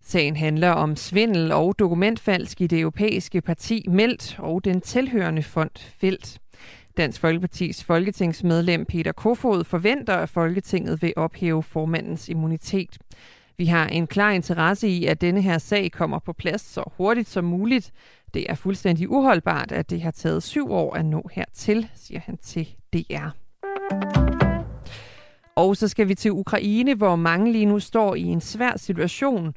[0.03, 5.71] Sagen handler om svindel og dokumentfalsk i det europæiske parti Meldt og den tilhørende fond
[5.99, 6.39] Felt.
[6.97, 12.97] Dansk Folkepartis folketingsmedlem Peter Kofod forventer, at Folketinget vil ophæve formandens immunitet.
[13.57, 17.29] Vi har en klar interesse i, at denne her sag kommer på plads så hurtigt
[17.29, 17.91] som muligt.
[18.33, 22.37] Det er fuldstændig uholdbart, at det har taget syv år at nå hertil, siger han
[22.37, 23.29] til DR.
[25.55, 29.53] Og så skal vi til Ukraine, hvor mange lige nu står i en svær situation.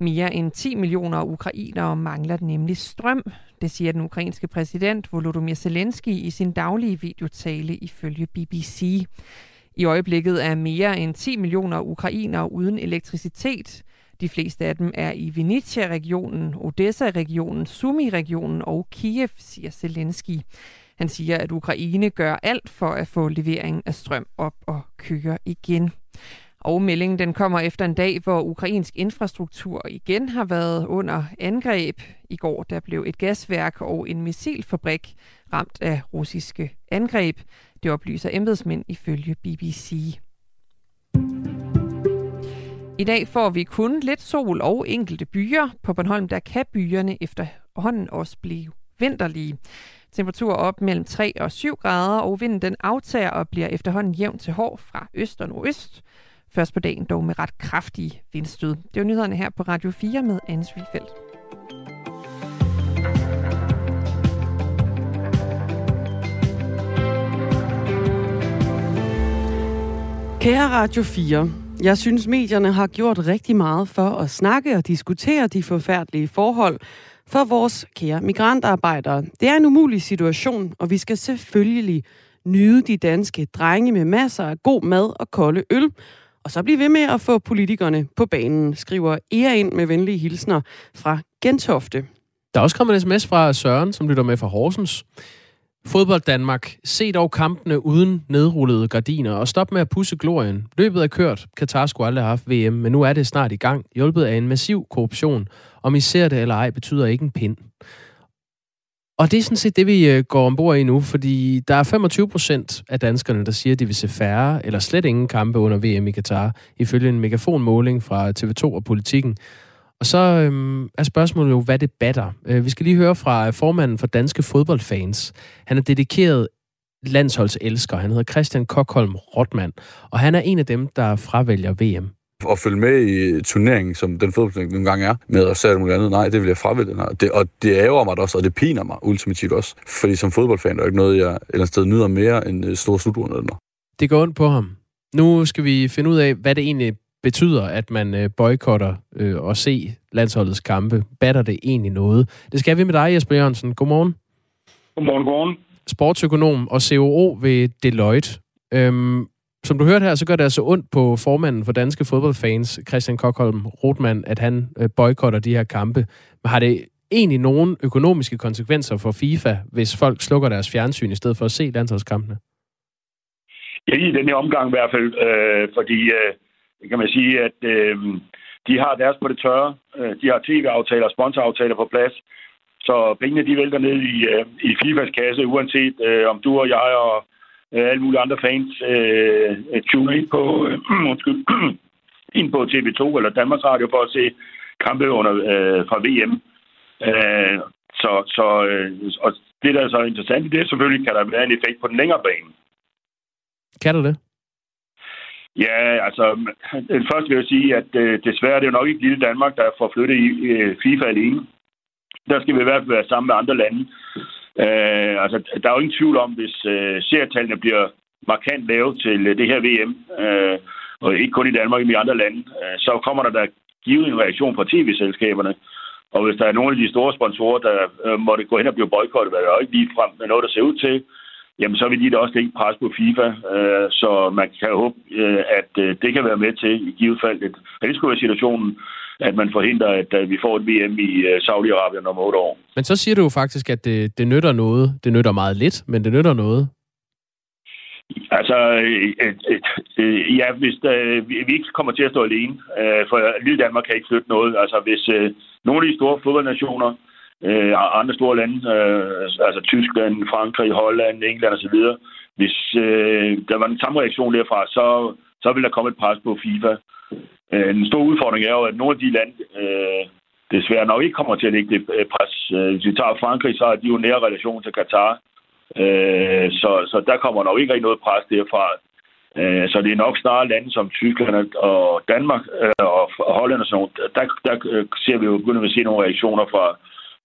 [0.00, 3.22] Mere end 10 millioner ukrainere mangler nemlig strøm.
[3.62, 9.04] Det siger den ukrainske præsident Volodymyr Zelensky i sin daglige videotale ifølge BBC.
[9.76, 13.82] I øjeblikket er mere end 10 millioner ukrainere uden elektricitet.
[14.20, 20.40] De fleste af dem er i Vinnytsia-regionen, Odessa-regionen, Sumi-regionen og Kiev, siger Zelensky.
[20.98, 25.38] Han siger, at Ukraine gør alt for at få levering af strøm op og køre
[25.46, 25.90] igen.
[26.68, 32.00] Og meldingen den kommer efter en dag, hvor ukrainsk infrastruktur igen har været under angreb.
[32.30, 35.14] I går der blev et gasværk og en missilfabrik
[35.52, 37.38] ramt af russiske angreb.
[37.82, 39.92] Det oplyser embedsmænd ifølge BBC.
[42.98, 45.68] I dag får vi kun lidt sol og enkelte byer.
[45.82, 49.58] På Bornholm der kan byerne efterhånden også blive vinterlige.
[50.12, 54.38] Temperaturer op mellem 3 og 7 grader, og vinden den aftager og bliver efterhånden jævn
[54.38, 56.02] til hård fra øst og nordøst.
[56.50, 58.70] Først på dagen dog med ret kraftige vindstød.
[58.70, 61.08] Det var nyhederne her på Radio 4 med Anne Svifeldt.
[70.40, 71.50] Kære Radio 4,
[71.82, 76.78] jeg synes medierne har gjort rigtig meget for at snakke og diskutere de forfærdelige forhold
[77.26, 79.22] for vores kære migrantarbejdere.
[79.40, 82.04] Det er en umulig situation, og vi skal selvfølgelig
[82.44, 85.90] nyde de danske drenge med masser af god mad og kolde øl,
[86.48, 90.18] og så bliv ved med at få politikerne på banen, skriver Ea ind med venlige
[90.18, 90.60] hilsner
[90.94, 92.04] fra Gentofte.
[92.54, 95.04] Der er også kommet en sms fra Søren, som lytter med fra Horsens.
[95.86, 96.76] Fodbold Danmark.
[96.84, 100.66] Se dog kampene uden nedrullede gardiner, og stop med at pusse glorien.
[100.78, 101.46] Løbet er kørt.
[101.56, 103.84] Katar skulle aldrig have haft VM, men nu er det snart i gang.
[103.94, 105.48] Hjulpet af en massiv korruption.
[105.82, 107.56] Om I ser det eller ej, betyder ikke en pind.
[109.18, 111.82] Og det er sådan set det, vi øh, går ombord i nu, fordi der er
[111.82, 115.58] 25 procent af danskerne, der siger, at de vil se færre eller slet ingen kampe
[115.58, 119.36] under VM i Katar, ifølge en megafonmåling fra TV2 og Politikken.
[120.00, 122.32] Og så øhm, er spørgsmålet jo, hvad det batter.
[122.46, 125.32] Øh, vi skal lige høre fra øh, formanden for Danske Fodboldfans.
[125.66, 126.48] Han er dedikeret
[127.06, 127.96] landsholdselsker.
[127.96, 129.72] Han hedder Christian Kokholm Rotman,
[130.10, 132.17] og han er en af dem, der fravælger VM
[132.50, 135.96] at følge med i turneringen, som den fodboldturnering nogle gange er, med at sætte muligt
[135.96, 136.10] andet.
[136.10, 136.94] Nej, det vil jeg fravælge.
[137.20, 139.74] Det, og det ærger mig også, og det piner mig ultimativt også.
[140.00, 142.66] Fordi som fodboldfan er det ikke noget, jeg et eller andet sted nyder mere end
[142.66, 143.58] øh, store slutrunder.
[144.00, 144.70] Det går ondt på ham.
[145.14, 149.36] Nu skal vi finde ud af, hvad det egentlig betyder, at man øh, boykotter øh,
[149.40, 151.04] og se landsholdets kampe.
[151.20, 152.46] Batter det egentlig noget?
[152.52, 153.74] Det skal vi med dig, Jesper Jørgensen.
[153.74, 154.14] Godmorgen.
[154.94, 155.56] Godmorgen, godmorgen.
[155.86, 158.40] Sportsøkonom og COO ved Deloitte.
[158.74, 159.26] Øhm,
[159.64, 163.16] som du hørte her, så gør det altså ondt på formanden for danske fodboldfans, Christian
[163.16, 166.00] Kokholm Rotman, at han øh, boykotter de her kampe.
[166.42, 171.14] Men har det egentlig nogen økonomiske konsekvenser for FIFA, hvis folk slukker deres fjernsyn i
[171.14, 172.36] stedet for at se landsholdskampene?
[173.88, 176.30] Ja, i denne omgang i hvert fald, øh, fordi øh,
[176.90, 177.96] kan man sige, at øh,
[178.68, 179.74] de har deres på det tørre.
[179.98, 182.14] Øh, de har tv-aftaler og sponsoraftaler på plads.
[182.80, 186.68] Så pengene de vælter ned i, øh, i FIFAs kasse, uanset øh, om du og
[186.68, 187.16] jeg og
[187.72, 190.78] alle mulige andre fans øh, tuner ind på, øh,
[191.10, 191.44] undskyld,
[192.40, 194.34] ind på TV2 eller Danmarks Radio for at se
[194.86, 196.32] kampe under, øh, fra VM.
[197.08, 197.58] Øh,
[197.94, 201.44] så, så øh, og det, der er så interessant i det, selvfølgelig kan der være
[201.44, 202.50] en effekt på den længere bane.
[203.82, 204.16] Kan du det?
[205.56, 206.24] Ja, altså,
[207.12, 209.70] først vil jeg sige, at øh, desværre det er jo nok ikke lille Danmark, der
[209.78, 211.46] får flyttet i øh, FIFA alene.
[212.28, 213.86] Der skal vi i hvert fald være sammen med andre lande.
[214.64, 217.88] Øh, altså, der er jo ingen tvivl om, hvis øh, serietallene bliver
[218.32, 219.92] markant lave til øh, det her VM,
[220.24, 220.58] øh,
[221.00, 223.46] og ikke kun i Danmark, men i andre lande, øh, så kommer der da
[223.84, 225.54] givet en reaktion fra tv-selskaberne.
[226.14, 228.74] Og hvis der er nogle af de store sponsorer, der øh, måtte gå hen og
[228.74, 231.04] blive boykottet, hvad der er ikke lige frem med noget, der ser ud til,
[231.58, 233.26] jamen så vil de da også lægge pres på FIFA.
[233.54, 237.18] Øh, så man kan håbe, øh, at øh, det kan være med til i givet
[237.24, 238.78] fald, at det skulle være situationen,
[239.20, 242.58] at man forhindrer, at, at vi får et VM i uh, Saudi-Arabien om otte år.
[242.76, 245.00] Men så siger du jo faktisk, at det, det nytter noget.
[245.04, 246.68] Det nytter meget lidt, men det nytter noget.
[248.30, 249.34] Altså, øh, øh,
[249.98, 253.84] øh, ja, hvis øh, vi ikke kommer til at stå alene, øh, for lille Danmark
[253.84, 254.56] kan ikke flytte noget.
[254.62, 255.30] Altså, hvis øh,
[255.64, 256.90] nogle af de store fodboldnationer,
[257.44, 261.78] øh, andre store lande, øh, altså Tyskland, Frankrig, Holland, England osv.,
[262.38, 264.86] hvis øh, der var en samme reaktion derfra, så,
[265.42, 266.72] så vil der komme et pres på FIFA.
[267.52, 270.02] Øh, en stor udfordring er jo, at nogle af de lande øh,
[270.50, 272.34] desværre nok ikke kommer til at lægge det øh, pres.
[272.56, 275.12] Øh, hvis vi tager Frankrig, så har de jo nære relation til Katar.
[275.82, 278.64] Øh, så, så der kommer nok ikke rigtig noget pres derfra.
[279.40, 283.66] Øh, så det er nok snarere lande som Tyskland og Danmark øh, og Holland og
[283.66, 284.14] sådan noget.
[284.16, 286.66] Der, der øh, ser vi jo begyndt at se nogle reaktioner fra,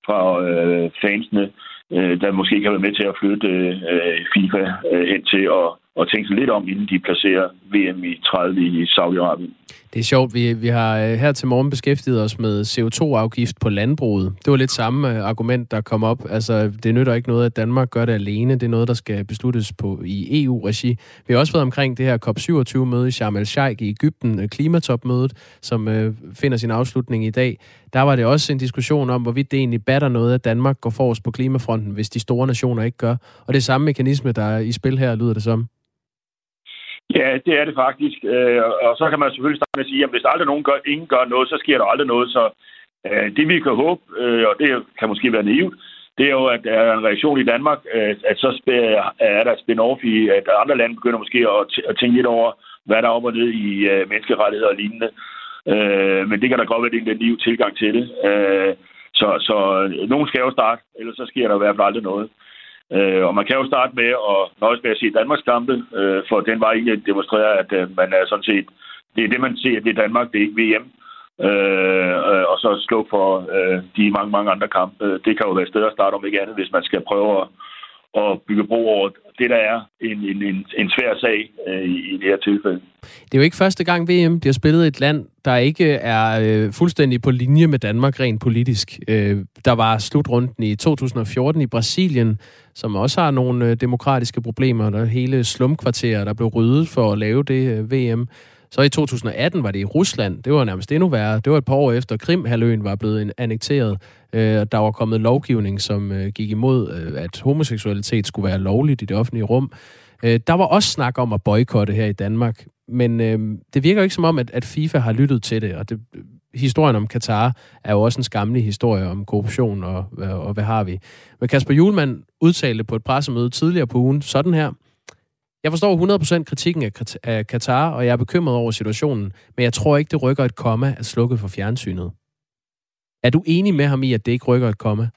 [0.06, 1.52] fra øh, fansene,
[1.96, 3.48] øh, der måske kan være med til at flytte
[3.94, 8.22] øh, FIFA øh, hen til at og tænke lidt om, inden de placerer VM i
[8.26, 9.54] 30 i Saudi-Arabien.
[9.94, 10.34] Det er sjovt.
[10.34, 14.34] Vi, vi har øh, her til morgen beskæftiget os med CO2-afgift på landbruget.
[14.46, 16.26] Det var lidt samme øh, argument, der kom op.
[16.30, 18.54] Altså, det nytter ikke noget, at Danmark gør det alene.
[18.54, 20.98] Det er noget, der skal besluttes på i EU-regi.
[21.28, 25.34] Vi har også været omkring det her COP27-møde i Sharm el-Sheikh i Ægypten, øh, klimatopmødet,
[25.62, 27.60] som øh, finder sin afslutning i dag.
[27.94, 30.90] Der var det også en diskussion om, hvorvidt det egentlig batter noget, at Danmark går
[30.90, 33.16] forrest på klimafronten, hvis de store nationer ikke gør.
[33.46, 35.68] Og det er samme mekanisme, der er i spil her, lyder det som.
[37.16, 38.18] Ja, det er det faktisk.
[38.24, 40.78] Øh, og så kan man selvfølgelig starte med at sige, at hvis aldrig nogen gør,
[40.94, 42.30] ingen gør noget, så sker der aldrig noget.
[42.30, 42.44] Så
[43.08, 45.76] øh, det vi kan håbe, øh, og det kan måske være naivt,
[46.18, 47.80] det er jo, at der er en reaktion i Danmark,
[48.30, 48.50] at så
[49.20, 51.40] er der et spin-off i, at andre lande begynder måske
[51.90, 52.52] at tænke lidt over,
[52.86, 55.10] hvad der er op og ned i menneskerettigheder og lignende.
[56.30, 58.06] Men det kan da godt være, at det er en liv tilgang til det.
[59.14, 59.56] Så, så
[60.08, 62.30] nogen skal jo starte, ellers så sker der i hvert fald aldrig noget.
[62.92, 66.24] Øh, og man kan jo starte med at nøjes med at se Danmarks kampe, øh,
[66.30, 68.66] for den var egentlig demonstreret, at øh, man er sådan set,
[69.16, 70.86] det er det, man ser, det er Danmark, det er ikke VM.
[71.42, 75.06] Øh, øh, og så slå for øh, de mange, mange andre kampe.
[75.26, 77.42] Det kan jo være et sted at starte om ikke andet, hvis man skal prøve
[77.42, 77.48] at,
[78.18, 82.14] at bygge bro over det, der er en, en, en, en svær sag øh, i,
[82.14, 82.82] i det her tilfælde.
[83.02, 86.40] Det er jo ikke første gang VM bliver spillet i et land, der ikke er
[86.44, 89.00] øh, fuldstændig på linje med Danmark rent politisk.
[89.08, 92.40] Øh, der var slutrunden i 2014 i Brasilien,
[92.74, 94.90] som også har nogle øh, demokratiske problemer.
[94.90, 98.28] Der er hele slumkvarterer, der blev ryddet for at lave det øh, VM.
[98.72, 100.44] Så i 2018 var det i Rusland.
[100.44, 101.40] Det var nærmest endnu værre.
[101.40, 104.02] Det var et par år efter Krimhaløen var blevet annekteret.
[104.34, 109.02] Øh, der var kommet lovgivning, som øh, gik imod, øh, at homoseksualitet skulle være lovligt
[109.02, 109.72] i det offentlige rum.
[110.24, 114.02] Øh, der var også snak om at boykotte her i Danmark, men øh, det virker
[114.04, 116.22] ikke som om, at, at FIFA har lyttet til det, og det, øh,
[116.54, 120.64] historien om Katar er jo også en skamlig historie om korruption og, og, og hvad
[120.64, 121.00] har vi.
[121.40, 124.72] Men Kasper Julemand udtalte på et pressemøde tidligere på ugen sådan her.
[125.64, 126.92] Jeg forstår 100% kritikken
[127.24, 130.56] af Katar, og jeg er bekymret over situationen, men jeg tror ikke, det rykker et
[130.56, 132.12] komma at slukke for fjernsynet.
[133.24, 135.12] Er du enig med ham i, at det ikke rykker et komme?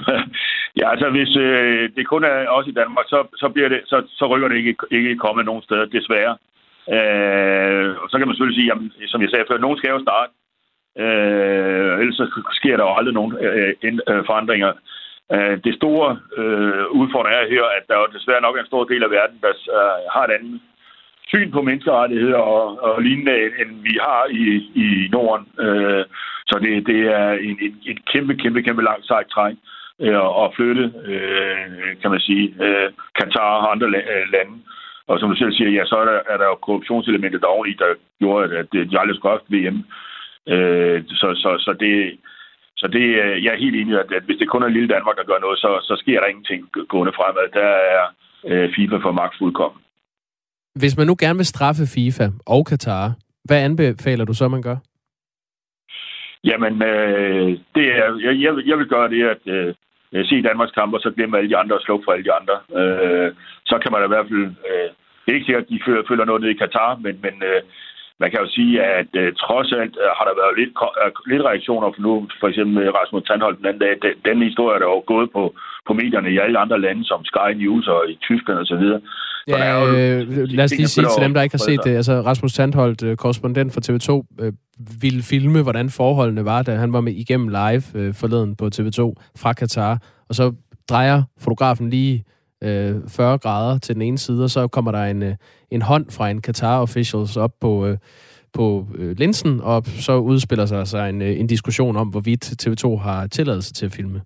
[0.80, 4.02] Ja, altså hvis øh, det kun er også i Danmark, så, så, bliver det, så,
[4.08, 6.36] så rykker det ikke, ikke komme nogen steder, desværre.
[6.96, 10.00] Øh, og så kan man selvfølgelig sige, jamen, som jeg sagde før, nogen skal jo
[10.08, 10.32] starte.
[11.02, 12.26] Øh, ellers så
[12.58, 13.74] sker der jo aldrig nogen øh,
[14.10, 14.72] øh, forandringer.
[15.34, 16.08] Øh, det store
[16.40, 19.38] øh, udfordring er her, at der jo desværre nok er en stor del af verden,
[19.44, 20.60] der øh, har et andet
[21.32, 24.44] syn på menneskerettigheder og, og lignende, end vi har i,
[24.84, 25.46] i Norden.
[25.66, 26.04] Øh,
[26.46, 29.54] så det, det er en, en, en kæmpe, kæmpe, kæmpe langt sejt træk
[30.00, 31.56] øh, at flytte, øh,
[32.02, 34.54] kan man sige, øh, Katar og andre øh, lande.
[35.06, 37.94] Og som du selv siger, ja, så er der, er der jo korruptionselementet oveni, der
[38.18, 39.78] gjorde, at de aldrig skulle have VM.
[40.52, 42.18] Øh, så, så, så det,
[42.76, 44.88] så det, øh, jeg er helt enig i, at, at hvis det kun er lille
[44.88, 47.46] Danmark, der gør noget, så, så sker der ingenting gående fremad.
[47.60, 48.04] Der er
[48.50, 49.81] øh, FIFA for magt fuldkommen.
[50.80, 53.12] Hvis man nu gerne vil straffe FIFA og Katar,
[53.44, 54.76] hvad anbefaler du så, man gør?
[56.44, 59.74] Jamen, øh, det er, jeg, jeg, jeg vil gøre det, at øh,
[60.12, 62.32] øh se Danmarks kamp, og så glemme alle de andre og slukke for alle de
[62.40, 62.56] andre.
[62.80, 63.32] Øh,
[63.64, 64.46] så kan man i hvert fald...
[64.70, 64.90] Øh,
[65.22, 67.62] det er ikke sikkert, at de føler, føler noget ned i Katar, men, men øh,
[68.22, 71.42] man kan jo sige, at øh, trods alt øh, har der været lidt, øh, lidt
[71.50, 73.94] reaktioner for nu, for eksempel med Rasmus Tandholt den anden dag.
[74.04, 75.42] Den, den historie der er jo gået på,
[75.86, 78.86] på medierne i alle andre lande, som Sky News og i Tyskland osv.
[78.96, 79.00] Og
[79.48, 81.96] ja, øh, lad os lige sige til dem, der ikke har set det.
[81.96, 84.52] Altså, Rasmus Tandholt, øh, korrespondent for TV2, øh,
[85.00, 89.00] ville filme, hvordan forholdene var, da han var med igennem live øh, forleden på TV2
[89.36, 89.98] fra Katar.
[90.28, 90.52] Og så
[90.90, 92.24] drejer fotografen lige
[92.62, 95.34] øh, 40 grader til den ene side, og så kommer der en, øh,
[95.70, 97.96] en hånd fra en Qatar officials op på, øh,
[98.54, 102.96] på øh, linsen, og så udspiller sig sig en, øh, en diskussion om, hvorvidt TV2
[102.96, 104.20] har tilladelse til at filme.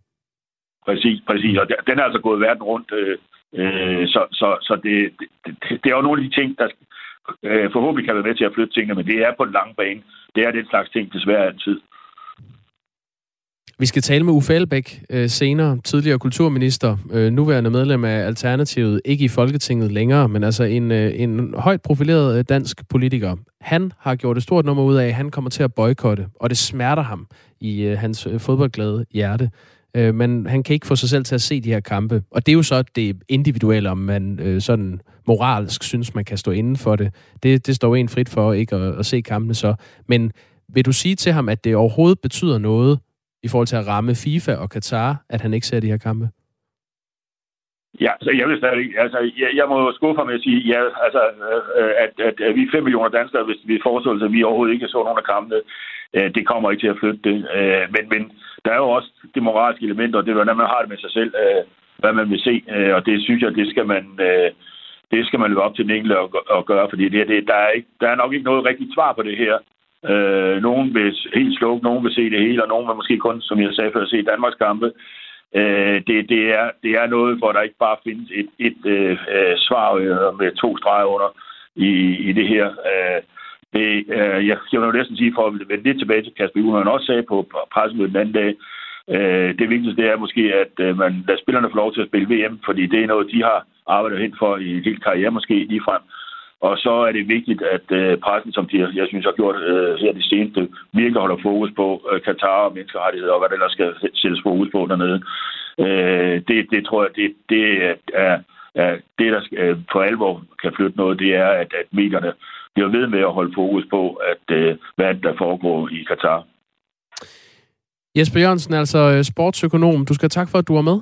[0.87, 1.59] Præcis, præcis.
[1.59, 2.93] Og den er altså gået verden rundt.
[2.93, 3.19] Øh,
[3.55, 5.13] øh, så så, så det,
[5.47, 6.69] det, det er jo nogle af de ting, der
[7.43, 9.75] øh, forhåbentlig kan være med til at flytte tingene, men det er på den lange
[9.75, 10.03] bane.
[10.35, 11.81] Det er den slags ting desværre altid.
[13.79, 19.01] Vi skal tale med Uffe Elbæk øh, senere, tidligere kulturminister, øh, nuværende medlem af Alternativet,
[19.05, 23.37] ikke i Folketinget længere, men altså en, øh, en højt profileret øh, dansk politiker.
[23.61, 26.51] Han har gjort et stort nummer ud af, at han kommer til at boykotte, og
[26.51, 27.27] det smerter ham
[27.61, 29.51] i øh, hans øh, fodboldglade hjerte.
[29.97, 32.23] Øh, men han kan ikke få sig selv til at se de her kampe.
[32.31, 36.39] Og det er jo så det individuelle, om man øh, sådan moralsk synes, man kan
[36.39, 37.15] stå inden for det.
[37.43, 39.75] Det, det står en frit for ikke at, at se kampene så.
[40.09, 40.33] Men
[40.75, 42.99] vil du sige til ham, at det overhovedet betyder noget,
[43.43, 46.27] i forhold til at ramme FIFA og Katar, at han ikke ser de her kampe?
[48.01, 50.81] Ja, så jeg vil stadig, altså, jeg, jeg må skuffe ham med at sige, ja,
[51.07, 54.27] altså, øh, øh at, at, at, vi er 5 millioner danskere, hvis vi forestiller os,
[54.29, 55.61] at vi overhovedet ikke så nogen af kampene,
[56.15, 57.37] Øh, det kommer ikke til at flytte det.
[57.57, 58.33] Øh, men, men
[58.65, 60.99] der er jo også det moralske element, og det er, hvordan man har det med
[60.99, 61.63] sig selv, øh,
[61.99, 62.63] hvad man vil se,
[62.95, 64.05] og det synes jeg, det skal man,
[65.11, 67.55] det skal man løbe op til den enkelte og, og gøre, fordi det, det, der,
[67.55, 69.59] er ikke, der er nok ikke noget rigtigt svar på det her.
[70.11, 73.41] Øh, nogen vil helt slukke, nogen vil se det hele, og nogen vil måske kun,
[73.41, 74.93] som jeg sagde før, se Danmarks kampe.
[75.55, 79.19] Øh, det, det, er, det er noget, hvor der ikke bare findes et, et øh,
[79.57, 79.87] svar
[80.33, 81.31] med to streger under
[81.77, 81.91] i,
[82.29, 82.67] i det her.
[82.67, 83.23] Øh,
[83.77, 86.61] det, øh, jeg, jeg vil jo næsten sige, for at vende lidt tilbage til Kasper
[86.61, 87.37] Juhl, han også sagde på
[87.75, 88.51] pressemødet den anden dag,
[89.15, 92.09] øh, det vigtigste det er måske, at øh, man lader spillerne få lov til at
[92.11, 95.31] spille VM, fordi det er noget, de har arbejdet hen for i en hel karriere
[95.31, 96.03] måske ligefrem.
[96.61, 99.99] Og så er det vigtigt, at øh, pressen, som de, jeg synes har gjort øh,
[99.99, 103.95] her de seneste, virkelig holder fokus på øh, Katar og menneskerettigheder og hvad der skal
[104.15, 105.23] sættes fokus på dernede.
[105.85, 107.65] Øh, det, det tror jeg, det, det
[108.15, 108.39] er,
[108.75, 112.33] er det, der skal, øh, for alvor kan flytte noget, det er, at, at medierne
[112.77, 114.03] bliver ved med at holde fokus på,
[114.33, 116.39] at øh, hvad der foregår i Katar.
[118.17, 120.07] Jesper Jørgensen, altså øh, sportsøkonom.
[120.07, 120.99] Du skal tak for, at du var med.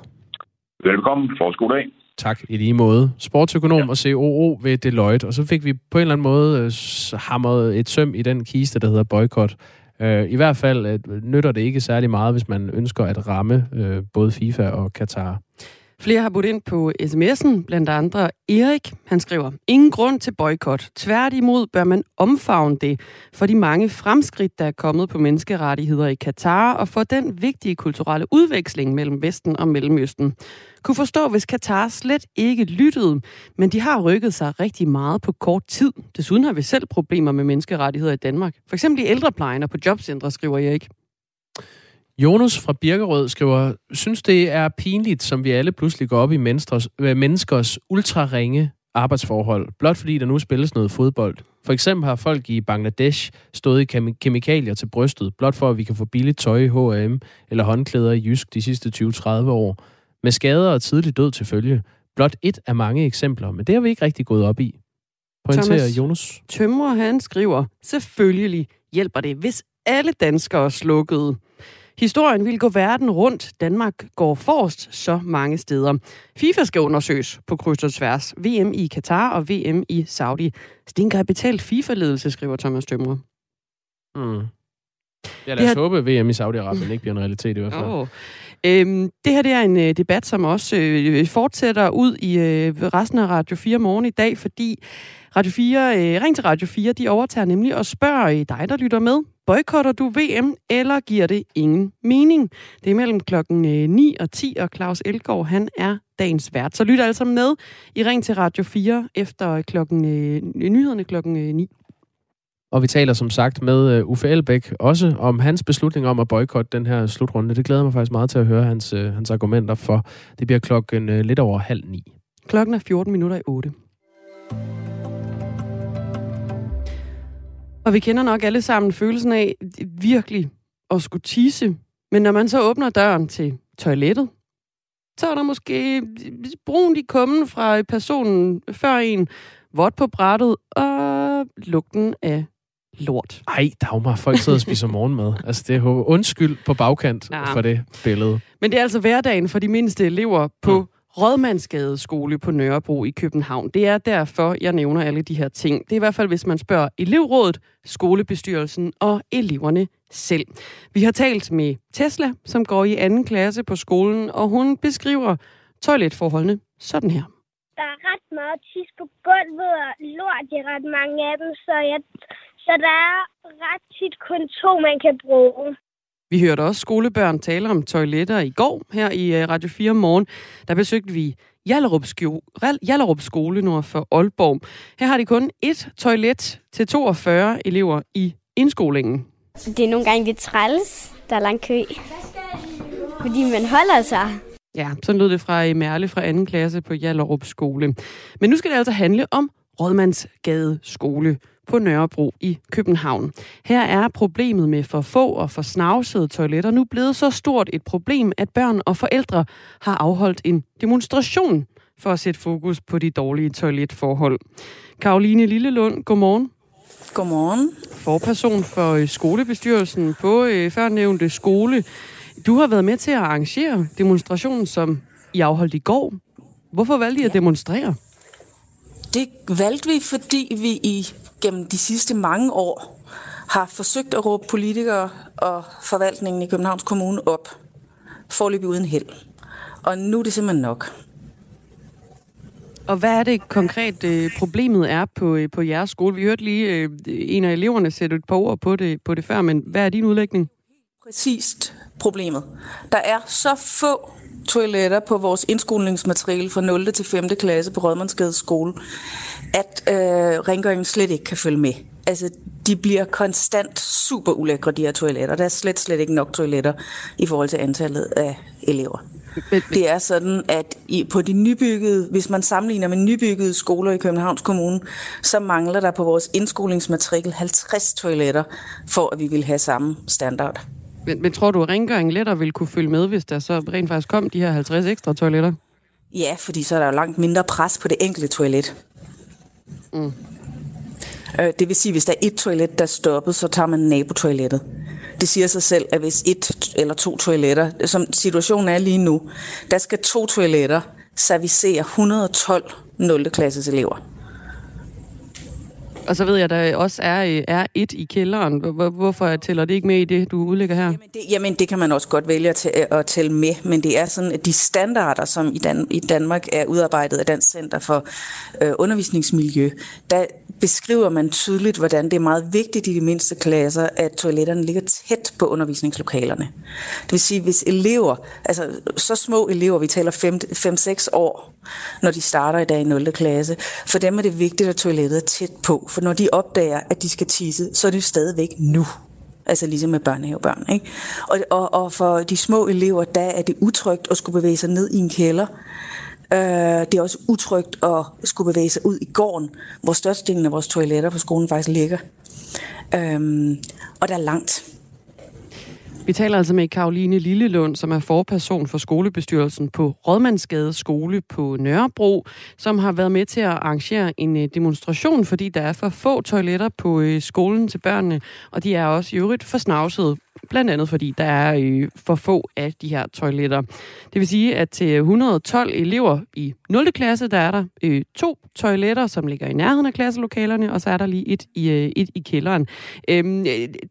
[0.83, 1.29] Velkommen.
[1.37, 1.85] For god dag.
[2.17, 3.11] Tak, i lige måde.
[3.17, 3.89] Sportsøkonom ja.
[3.89, 5.25] og COO ved Deloitte.
[5.27, 6.71] Og så fik vi på en eller anden måde øh,
[7.19, 9.55] hamret et søm i den kiste, der hedder boykot.
[10.01, 13.65] Øh, I hvert fald øh, nytter det ikke særlig meget, hvis man ønsker at ramme
[14.13, 15.39] både FIFA og Katar.
[15.99, 18.93] Flere har budt ind på sms'en, blandt andre Erik.
[19.05, 20.89] Han skriver, ingen grund til boykot.
[20.95, 22.99] Tværtimod bør man omfavne det
[23.33, 27.75] for de mange fremskridt, der er kommet på menneskerettigheder i Katar, og for den vigtige
[27.75, 30.33] kulturelle udveksling mellem Vesten og Mellemøsten.
[30.83, 33.21] Kunne forstå, hvis Katar slet ikke lyttede,
[33.57, 35.91] men de har rykket sig rigtig meget på kort tid.
[36.17, 38.55] Desuden har vi selv problemer med menneskerettigheder i Danmark.
[38.67, 40.87] For eksempel i ældreplejen og på jobcentre, skriver Erik.
[42.17, 46.37] Jonas fra Birkerød skriver, synes det er pinligt, som vi alle pludselig går op i
[46.37, 51.37] menneskers, øh, menneskers ultraringe arbejdsforhold, blot fordi der nu spilles noget fodbold.
[51.65, 55.83] For eksempel har folk i Bangladesh stået i kemikalier til brystet, blot for at vi
[55.83, 57.19] kan få billigt tøj i H&M
[57.51, 59.83] eller håndklæder i Jysk de sidste 20-30 år,
[60.23, 61.83] med skader og tidlig død til følge.
[62.15, 64.79] Blot et af mange eksempler, men det har vi ikke rigtig gået op i.
[65.45, 66.41] Pointerer Jonas.
[66.49, 71.35] Tømrer, han skriver, selvfølgelig hjælper det, hvis alle danskere slukkede.
[71.99, 73.51] Historien vil gå verden rundt.
[73.61, 75.93] Danmark går forrest så mange steder.
[76.37, 78.33] FIFA skal undersøges på kryds og tværs.
[78.37, 80.53] VM i Katar og VM i Saudi.
[80.87, 83.19] Stinker betalt FIFA-ledelse, skriver Thomas Dømre.
[84.15, 84.41] Mm.
[85.47, 85.81] Ja, lad os har...
[85.81, 87.85] håbe, VM i Saudi-Arabien ikke bliver en realitet i hvert fald.
[87.85, 88.07] Oh.
[88.65, 92.73] Øhm, det her det er en øh, debat, som også øh, fortsætter ud i øh,
[92.81, 94.83] resten af Radio 4 morgen i dag, fordi
[95.35, 98.77] Radio 4, øh, Ring til Radio 4, de overtager nemlig og spørger øh, dig, der
[98.77, 99.19] lytter med.
[99.47, 102.49] Boykotter du VM, eller giver det ingen mening?
[102.83, 106.77] Det er mellem klokken 9 øh, og 10, og Claus Elgaard, han er dagens vært.
[106.77, 107.55] Så lyt altså med
[107.95, 111.69] i Ring til Radio 4 efter klokken, øh, nyhederne klokken 9.
[112.75, 116.27] Og vi taler som sagt med uh, Uffe Elbæk også om hans beslutning om at
[116.27, 117.55] boykotte den her slutrunde.
[117.55, 120.05] Det glæder mig faktisk meget til at høre hans, uh, hans argumenter for.
[120.39, 122.03] Det bliver klokken uh, lidt over halv ni.
[122.47, 123.71] Klokken er 14 minutter i 8.
[127.85, 129.55] Og vi kender nok alle sammen følelsen af
[130.01, 130.49] virkelig
[130.89, 131.75] at skulle tisse.
[132.11, 134.29] Men når man så åbner døren til toilettet,
[135.19, 136.01] så er der måske
[136.65, 139.27] brun i kummen fra personen før en,
[139.73, 142.45] vådt på brættet og lugten af
[142.99, 143.41] lort.
[143.47, 145.33] Ej, Dagmar, folk sidder og spiser morgenmad.
[145.47, 147.53] Altså, det er undskyld på bagkant ja.
[147.53, 148.39] for det billede.
[148.61, 150.87] Men det er altså hverdagen for de mindste elever på mm.
[151.17, 153.69] Rådmandsgade skole på Nørrebro i København.
[153.69, 155.85] Det er derfor, jeg nævner alle de her ting.
[155.85, 160.45] Det er i hvert fald, hvis man spørger elevrådet, skolebestyrelsen og eleverne selv.
[160.93, 165.35] Vi har talt med Tesla, som går i anden klasse på skolen, og hun beskriver
[165.81, 167.23] toiletforholdene sådan her.
[167.79, 171.75] Der er ret meget tis på gulvet og lort i ret mange af dem, så,
[171.91, 171.99] jeg,
[172.65, 173.17] så der er
[173.65, 175.75] ret tit kun to, man kan bruge.
[176.29, 180.27] Vi hørte også skolebørn tale om toiletter i går her i øh, Radio 4 morgen.
[180.67, 181.35] Der besøgte vi
[181.69, 182.41] Jallerup, skole,
[182.87, 184.61] Jallerup skole nord for Aalborg.
[184.99, 189.27] Her har de kun et toilet til 42 elever i indskolingen.
[189.65, 191.15] Det er nogle gange lidt træls.
[191.29, 191.81] Der er lang kø.
[193.21, 194.27] Fordi man holder sig.
[194.75, 196.45] Ja, sådan lød det fra Merle fra 2.
[196.45, 197.95] klasse på Jallerup skole.
[198.41, 199.49] Men nu skal det altså handle om
[199.79, 201.37] Rådmandsgade skole
[201.67, 203.31] på Nørrebro i København.
[203.65, 207.83] Her er problemet med for få og for snavsede toiletter nu blevet så stort et
[207.83, 209.45] problem, at børn og forældre
[209.81, 211.65] har afholdt en demonstration
[211.99, 214.39] for at sætte fokus på de dårlige toiletforhold.
[215.01, 216.51] Karoline Lillelund, godmorgen.
[217.13, 217.71] Godmorgen.
[217.91, 221.83] Forperson for øh, skolebestyrelsen på øh, førnævnte skole.
[222.45, 225.01] Du har været med til at arrangere demonstrationen, som
[225.33, 226.13] I afholdt i går.
[226.71, 227.95] Hvorfor valgte I at demonstrere?
[229.13, 231.07] Det valgte vi, fordi vi i
[231.45, 233.01] gennem de sidste mange år
[233.49, 237.49] har forsøgt at råbe politikere og forvaltningen i Københavns Kommune op.
[238.29, 239.05] Forløbig uden held.
[239.83, 240.85] Og nu er det simpelthen nok.
[242.87, 246.15] Og hvad er det konkret øh, problemet er på, øh, på jeres skole?
[246.15, 249.25] Vi hørte lige øh, en af eleverne sætte et par ord på det, på det
[249.25, 250.49] før, men hvad er din udlægning?
[251.05, 252.43] Præcist problemet.
[252.91, 254.11] Der er så få
[254.47, 256.93] toiletter på vores indskolingsmateriale fra 0.
[256.93, 257.29] til 5.
[257.29, 258.73] klasse på Rødmandsgade skole,
[259.53, 259.95] at øh,
[260.39, 261.73] rengøringen slet ikke kan følge med.
[262.07, 262.29] Altså,
[262.67, 265.35] de bliver konstant super ulækre, de her toiletter.
[265.35, 266.73] Der er slet, slet ikke nok toiletter
[267.17, 269.03] i forhold til antallet af elever.
[269.69, 273.97] Det er sådan, at i, på de nybyggede, hvis man sammenligner med nybyggede skoler i
[273.97, 274.79] Københavns Kommune,
[275.23, 278.43] så mangler der på vores indskolingsmatrikel 50 toiletter,
[278.87, 280.65] for at vi vil have samme standard.
[281.05, 283.89] Men, men tror du, at rengøringen lettere vil kunne følge med, hvis der så rent
[283.89, 285.53] faktisk kom de her 50 ekstra toiletter?
[286.13, 288.75] Ja, fordi så er der jo langt mindre pres på det enkelte toilet.
[289.93, 290.11] Mm.
[291.39, 293.79] Øh, det vil sige, hvis der er et toilet, der er stoppet, så tager man
[293.79, 294.61] nabotoilettet.
[295.21, 299.21] Det siger sig selv, at hvis et eller to toiletter, som situationen er lige nu,
[299.71, 300.81] der skal to toiletter
[301.15, 303.29] servicere 112 0.
[303.29, 304.14] klasses elever.
[306.07, 308.59] Og så ved jeg, at der også er, øh, er et i kælderen.
[308.93, 310.83] Hvorfor tæller det ikke med i det, du udlægger her?
[310.83, 313.83] Jamen det, jamen, det kan man også godt vælge at, øh, at tælle med, men
[313.83, 317.51] det er sådan, at de standarder, som i, Dan- i Danmark er udarbejdet af Dansk
[317.51, 318.05] Center for
[318.61, 319.69] øh, Undervisningsmiljø,
[320.09, 320.25] der
[320.59, 324.81] beskriver man tydeligt, hvordan det er meget vigtigt i de mindste klasser, at toiletterne ligger
[325.07, 326.47] tæt på undervisningslokalerne.
[327.03, 331.53] Det vil sige, hvis elever, altså så små elever, vi taler 5-6 år,
[332.01, 333.11] når de starter i dag i 0.
[333.11, 335.87] klasse, for dem er det vigtigt, at toilettet er tæt på.
[335.95, 338.87] For når de opdager, at de skal tisse, så er det stadigvæk nu.
[339.45, 340.65] Altså ligesom med børnehavebørn.
[340.69, 340.85] Ikke?
[341.29, 344.69] Og, og, og for de små elever, der er det utrygt at skulle bevæge sig
[344.69, 345.45] ned i en kælder.
[346.33, 349.49] Øh, det er også utrygt at skulle bevæge sig ud i gården,
[349.81, 351.97] hvor størstedelen af vores toiletter på skolen faktisk ligger.
[352.95, 353.51] Øh,
[353.99, 354.74] og der er langt.
[356.05, 361.57] Vi taler altså med Karoline Lillelund, som er forperson for skolebestyrelsen på Rådmandsgade Skole på
[361.59, 362.25] Nørrebro,
[362.57, 366.21] som har været med til at arrangere en øh, demonstration, fordi der er for få
[366.21, 370.17] toiletter på øh, skolen til børnene, og de er også i øvrigt for snavset
[370.49, 373.61] blandt andet fordi der er øh, for få af de her toiletter.
[374.13, 376.91] Det vil sige, at til 112 elever i 0.
[376.91, 380.89] klasse, der er der øh, to toiletter, som ligger i nærheden af klasselokalerne, og så
[380.89, 382.67] er der lige et i, øh, et i kælderen.
[383.09, 383.23] Øh,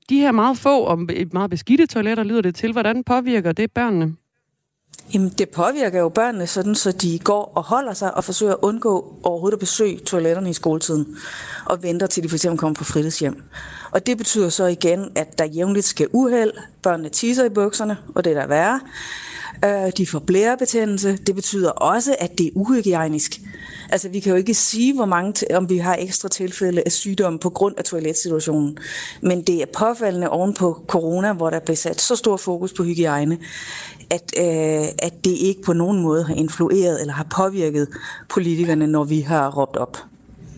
[0.09, 0.99] de her meget få og
[1.33, 2.73] meget beskidte toiletter lyder det til.
[2.73, 4.15] Hvordan påvirker det børnene?
[5.13, 8.59] Jamen, det påvirker jo børnene sådan, så de går og holder sig og forsøger at
[8.63, 11.17] undgå overhovedet at besøge toiletterne i skoletiden
[11.67, 13.43] og venter til de for eksempel kommer på fritidshjem.
[13.91, 16.53] Og det betyder så igen, at der jævnligt skal uheld,
[16.83, 18.81] børnene tisser i bukserne, og det er der værre.
[19.65, 21.17] Øh, de får blærebetændelse.
[21.17, 23.41] Det betyder også, at det er uhygiejnisk.
[23.91, 27.39] Altså, vi kan jo ikke sige, hvor mange, om vi har ekstra tilfælde af sygdom
[27.39, 28.79] på grund af toiletsituationen.
[29.21, 32.85] Men det er påfaldende oven på corona, hvor der blev sat så stor fokus på
[32.85, 33.39] hygiejne,
[34.15, 37.89] at, øh, at det ikke på nogen måde har influeret eller har påvirket
[38.29, 39.97] politikerne, når vi har råbt op.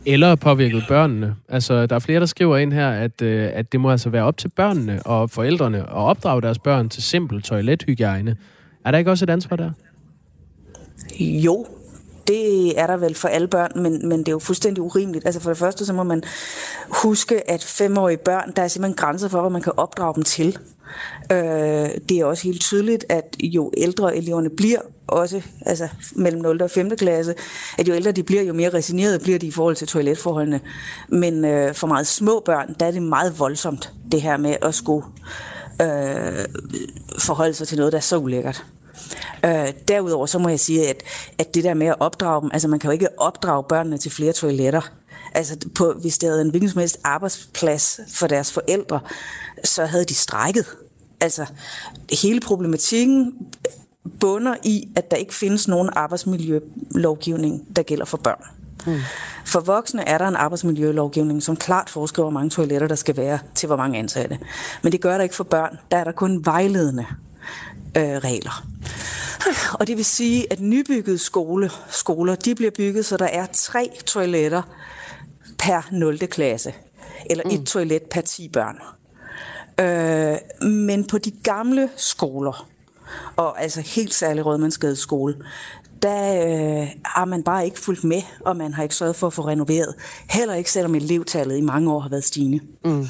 [0.06, 1.34] Eller påvirket børnene.
[1.48, 4.24] Altså, der er flere, der skriver ind her, at, øh, at det må altså være
[4.24, 8.36] op til børnene og forældrene at opdrage deres børn til simpel toilethygiejne.
[8.84, 9.70] Er der ikke også et ansvar der?
[11.20, 11.66] Jo,
[12.28, 15.26] det er der vel for alle børn, men, men det er jo fuldstændig urimeligt.
[15.26, 16.22] Altså for det første, så må man
[17.02, 20.58] huske, at femårige børn, der er simpelthen grænser for, hvad man kan opdrage dem til.
[21.32, 21.38] Øh,
[22.08, 26.62] det er også helt tydeligt, at jo ældre eleverne bliver, også altså mellem 0.
[26.62, 26.96] og 5.
[26.96, 27.34] klasse,
[27.78, 30.60] at jo ældre de bliver, jo mere resigneret bliver de i forhold til toiletforholdene.
[31.08, 34.74] Men øh, for meget små børn, der er det meget voldsomt, det her med at
[34.74, 35.06] skulle
[35.82, 36.44] øh,
[37.18, 38.64] forholde sig til noget, der er så ulækkert.
[39.44, 41.02] Øh, derudover så må jeg sige, at,
[41.38, 44.10] at det der med at opdrage dem, altså man kan jo ikke opdrage børnene til
[44.10, 44.90] flere toiletter.
[45.34, 49.00] Altså på, hvis det havde en hvilken som helst arbejdsplads for deres forældre,
[49.64, 50.66] så havde de strækket.
[51.20, 51.46] Altså
[52.22, 53.32] hele problematikken
[54.20, 58.44] bunder i, at der ikke findes nogen arbejdsmiljølovgivning, der gælder for børn.
[58.86, 59.00] Mm.
[59.44, 63.38] For voksne er der en arbejdsmiljølovgivning, som klart foreskriver, hvor mange toiletter der skal være
[63.54, 64.38] til hvor mange ansatte.
[64.82, 65.78] Men det gør der ikke for børn.
[65.90, 67.06] Der er der kun vejledende
[67.96, 68.66] øh, regler.
[69.72, 73.90] Og det vil sige, at nybyggede skole, skoler, de bliver bygget, så der er tre
[74.06, 74.62] toiletter
[75.58, 76.18] per 0.
[76.18, 76.74] klasse.
[77.30, 77.66] Eller et mm.
[77.66, 78.78] toilet per 10 børn.
[79.80, 82.68] Øh, men på de gamle skoler,
[83.36, 85.34] og altså helt særlig Rødmandsgade skole,
[86.02, 89.32] der øh, har man bare ikke fulgt med, og man har ikke sørget for at
[89.32, 89.94] få renoveret.
[90.30, 92.60] Heller ikke selvom elevtallet i mange år har været stigende.
[92.84, 93.06] Mm.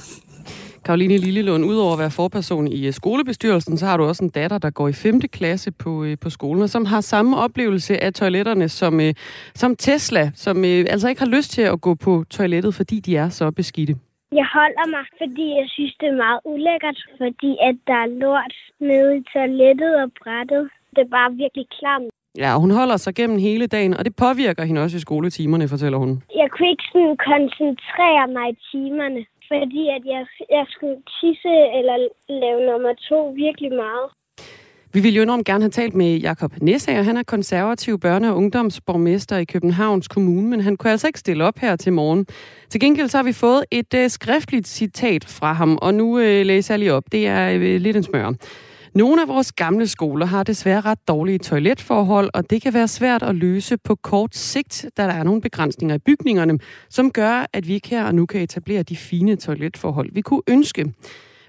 [0.85, 4.59] Karoline Lillelund, udover at være forperson i øh, skolebestyrelsen, så har du også en datter,
[4.59, 5.21] der går i 5.
[5.21, 9.15] klasse på, øh, på skolen, og som har samme oplevelse af toiletterne som, øh,
[9.55, 13.29] som Tesla, som altså ikke har lyst til at gå på toilettet, fordi de er
[13.29, 13.97] så beskidte.
[14.33, 18.55] Jeg holder mig, fordi jeg synes, det er meget ulækkert, fordi at der er lort
[18.81, 20.71] nede i toilettet og brættet.
[20.95, 22.11] Det er bare virkelig klamt.
[22.39, 25.99] Ja, hun holder sig gennem hele dagen, og det påvirker hende også i skoletimerne, fortæller
[25.99, 26.23] hun.
[26.41, 29.23] Jeg kunne ikke sådan koncentrere mig i timerne
[29.53, 30.23] fordi at jeg,
[30.57, 31.97] jeg skulle tisse eller
[32.29, 34.07] lave nummer to virkelig meget.
[34.93, 37.03] Vi ville jo enormt gerne have talt med Jakob Nessager.
[37.03, 41.45] Han er konservativ børne- og ungdomsborgmester i Københavns Kommune, men han kunne altså ikke stille
[41.45, 42.27] op her til morgen.
[42.71, 46.47] Til gengæld så har vi fået et øh, skriftligt citat fra ham, og nu øh,
[46.47, 47.05] læser jeg lige op.
[47.13, 48.33] Det er øh, lidt en smør.
[48.95, 53.23] Nogle af vores gamle skoler har desværre ret dårlige toiletforhold, og det kan være svært
[53.23, 56.59] at løse på kort sigt, da der er nogle begrænsninger i bygningerne,
[56.89, 60.43] som gør, at vi ikke her og nu kan etablere de fine toiletforhold, vi kunne
[60.49, 60.93] ønske.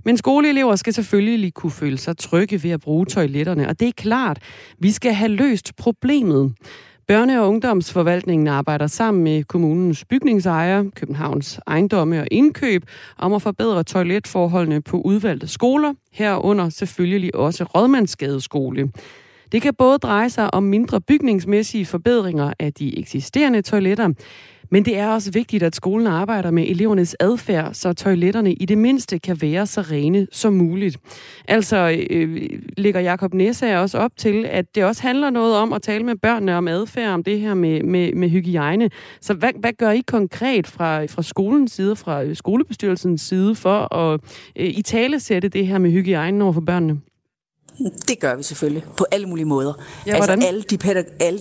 [0.06, 3.91] Men skoleelever skal selvfølgelig kunne føle sig trygge ved at bruge toiletterne, og det er
[3.91, 4.39] klart,
[4.80, 6.54] vi skal have løst problemet.
[7.12, 12.86] Børne- og ungdomsforvaltningen arbejder sammen med kommunens bygningsejer, Københavns ejendomme og indkøb
[13.18, 18.91] om at forbedre toiletforholdene på udvalgte skoler, herunder selvfølgelig også Rådmandsgade skole.
[19.52, 24.10] Det kan både dreje sig om mindre bygningsmæssige forbedringer af de eksisterende toiletter,
[24.70, 28.78] men det er også vigtigt, at skolen arbejder med elevernes adfærd, så toiletterne i det
[28.78, 30.97] mindste kan være så rene som muligt.
[31.47, 35.82] Altså øh, ligger Jakob Næsser også op til, at det også handler noget om at
[35.82, 38.89] tale med børnene om adfærd, om det her med, med, med hygiejne.
[39.22, 44.20] Så hvad, hvad gør I konkret fra, fra skolens side, fra skolebestyrelsens side, for at
[44.55, 47.01] øh, i tale sætte det her med hygiejne over for børnene?
[48.07, 49.73] Det gør vi selvfølgelig på alle mulige måder.
[50.05, 50.41] Ja, altså hvordan?
[50.47, 51.39] alle de pædag- alle,